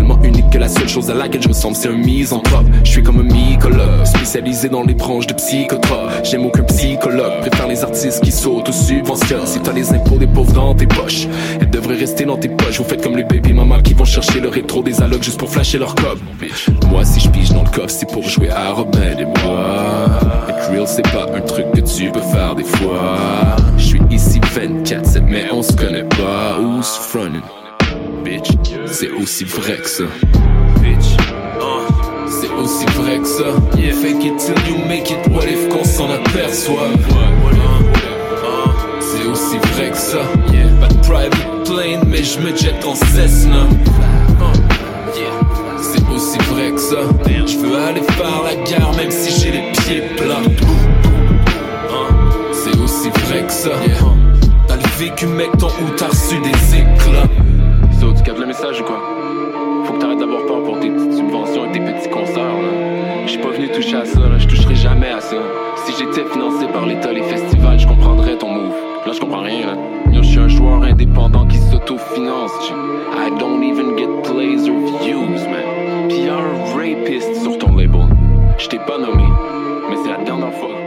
Tellement 0.00 0.22
unique 0.22 0.48
que 0.48 0.56
la 0.56 0.70
seule 0.70 0.88
chose 0.88 1.10
à 1.10 1.14
laquelle 1.14 1.42
je 1.42 1.48
ressemble 1.48 1.76
c'est 1.76 1.88
un 1.88 1.92
misanthrope. 1.92 2.64
Je 2.84 2.90
suis 2.90 3.02
comme 3.02 3.20
un 3.20 3.22
mycologue 3.22 4.06
Spécialisé 4.06 4.70
dans 4.70 4.82
les 4.82 4.94
branches 4.94 5.26
de 5.26 5.34
psychotropes. 5.34 6.24
J'aime 6.24 6.46
aucun 6.46 6.62
psychologue 6.62 7.40
Préfère 7.42 7.68
les 7.68 7.84
artistes 7.84 8.24
qui 8.24 8.32
sautent 8.32 8.70
ou 8.70 8.72
subventionnent 8.72 9.44
Si 9.46 9.60
t'as 9.60 9.74
les 9.74 9.92
impôts 9.92 10.16
des 10.16 10.26
pauvres 10.26 10.54
dans 10.54 10.74
tes 10.74 10.86
poches 10.86 11.26
Elles 11.60 11.68
devraient 11.68 11.98
rester 11.98 12.24
dans 12.24 12.38
tes 12.38 12.48
poches. 12.48 12.78
Vous 12.78 12.84
faites 12.84 13.02
comme 13.02 13.14
les 13.14 13.24
baby 13.24 13.52
mamas 13.52 13.82
qui 13.82 13.92
vont 13.92 14.06
chercher 14.06 14.40
le 14.40 14.48
rétro 14.48 14.82
des 14.82 15.02
allocs 15.02 15.22
Juste 15.22 15.38
pour 15.38 15.50
flasher 15.50 15.76
leur 15.76 15.94
cop 15.94 16.18
Moi 16.88 17.04
si 17.04 17.20
je 17.20 17.28
pige 17.28 17.50
dans 17.50 17.64
le 17.64 17.68
coffre 17.68 17.90
c'est 17.90 18.10
pour 18.10 18.26
jouer 18.26 18.48
à 18.48 18.70
Robin 18.70 19.14
des 19.18 19.26
Bois 19.26 20.06
Être 20.48 20.70
real 20.70 20.86
c'est 20.88 21.02
pas 21.12 21.26
un 21.36 21.42
truc 21.42 21.66
que 21.74 21.80
tu 21.82 22.10
peux 22.10 22.22
faire 22.22 22.54
des 22.54 22.64
fois. 22.64 23.18
Je 23.76 23.84
suis 23.84 24.00
ici 24.10 24.40
24-7 24.40 25.24
mais 25.28 25.44
on 25.52 25.60
se 25.62 25.74
connaît 25.74 26.04
pas. 26.04 26.58
Who's 26.58 26.96
frontin' 26.96 27.59
bitch. 28.24 28.50
C'est 28.86 29.10
aussi 29.10 29.44
vrai 29.44 29.76
que 29.76 29.88
ça. 29.88 30.04
Bitch. 30.80 31.16
Uh, 31.58 31.86
c'est 32.28 32.50
aussi 32.50 32.86
vrai 32.96 33.18
que 33.18 33.26
ça. 33.26 33.44
Fake 34.00 34.24
it 34.24 34.38
till 34.38 34.54
you 34.68 34.78
make 34.86 35.10
it. 35.10 35.18
What 35.30 35.44
if 35.44 35.68
qu'on 35.68 35.84
s'en 35.84 36.10
aperçoit? 36.10 36.88
Uh, 36.88 37.56
c'est 39.00 39.26
aussi 39.28 39.58
vrai 39.74 39.90
que 39.90 39.96
ça. 39.96 40.22
Pas 40.80 40.88
de 40.88 40.98
private 41.06 41.64
plane, 41.64 42.08
mais 42.08 42.24
je 42.24 42.38
me 42.40 42.56
jette 42.56 42.84
en 42.84 42.94
Cessna. 42.94 43.66
Uh, 44.40 44.54
c'est 45.80 46.14
aussi 46.14 46.38
vrai 46.50 46.72
que 46.72 46.80
ça. 46.80 47.02
Je 47.46 47.58
veux 47.58 47.76
aller 47.76 48.02
faire 48.02 48.42
la 48.44 48.54
guerre, 48.64 48.92
même 48.96 49.10
si 49.10 49.40
j'ai 49.40 49.52
les 49.52 49.72
pieds 49.72 50.02
plats. 50.16 50.42
C'est 52.52 52.78
aussi 52.78 53.10
vrai 53.26 53.42
que 53.46 53.52
ça. 53.52 53.70
T'as 54.66 54.76
le 54.76 54.88
vécu, 54.98 55.26
mec, 55.26 55.50
tant 55.58 55.68
où 55.68 55.90
t'as 55.96 56.08
reçu 56.08 56.38
des 56.40 56.78
éclats. 56.78 57.28
Tu 58.00 58.22
captes 58.22 58.38
le 58.38 58.46
message 58.46 58.80
ou 58.80 58.84
quoi 58.84 58.98
Faut 59.84 59.92
que 59.92 59.98
t'arrêtes 59.98 60.18
d'avoir 60.18 60.46
peur 60.46 60.62
pour 60.62 60.80
tes 60.80 60.88
petites 60.88 61.14
subventions 61.14 61.66
et 61.66 61.72
tes 61.72 61.80
petits 61.80 62.08
concerts, 62.08 62.56
Je 63.26 63.30
suis 63.30 63.40
pas 63.40 63.50
venu 63.50 63.68
toucher 63.68 63.96
à 63.96 64.04
ça, 64.06 64.20
là, 64.20 64.38
je 64.38 64.46
toucherai 64.46 64.74
jamais 64.74 65.10
à 65.10 65.20
ça. 65.20 65.36
Si 65.84 65.92
j'étais 65.98 66.26
financé 66.30 66.66
par 66.72 66.86
l'État, 66.86 67.12
les 67.12 67.22
festivals, 67.22 67.78
je 67.78 67.86
comprendrais 67.86 68.36
ton 68.36 68.48
move. 68.48 68.74
Là, 69.04 69.12
je 69.12 69.20
comprends 69.20 69.42
rien, 69.42 69.66
là. 69.66 69.76
Yo, 70.12 70.22
je 70.22 70.28
suis 70.28 70.38
un 70.38 70.48
joueur 70.48 70.82
indépendant 70.82 71.46
qui 71.46 71.58
s'autofinance, 71.58 72.52
I 73.12 73.30
don't 73.38 73.62
even 73.62 73.96
get 73.96 74.08
plays 74.24 74.68
or 74.68 75.02
views, 75.02 75.46
man. 75.48 76.08
Pis 76.08 76.28
un 76.28 76.74
rapiste 76.74 77.42
sur 77.42 77.58
ton 77.58 77.76
label. 77.76 78.06
J't'ai 78.58 78.78
pas 78.78 78.98
nommé, 78.98 79.24
mais 79.90 79.96
c'est 80.02 80.10
la 80.10 80.24
dernière 80.24 80.52
fois 80.54 80.79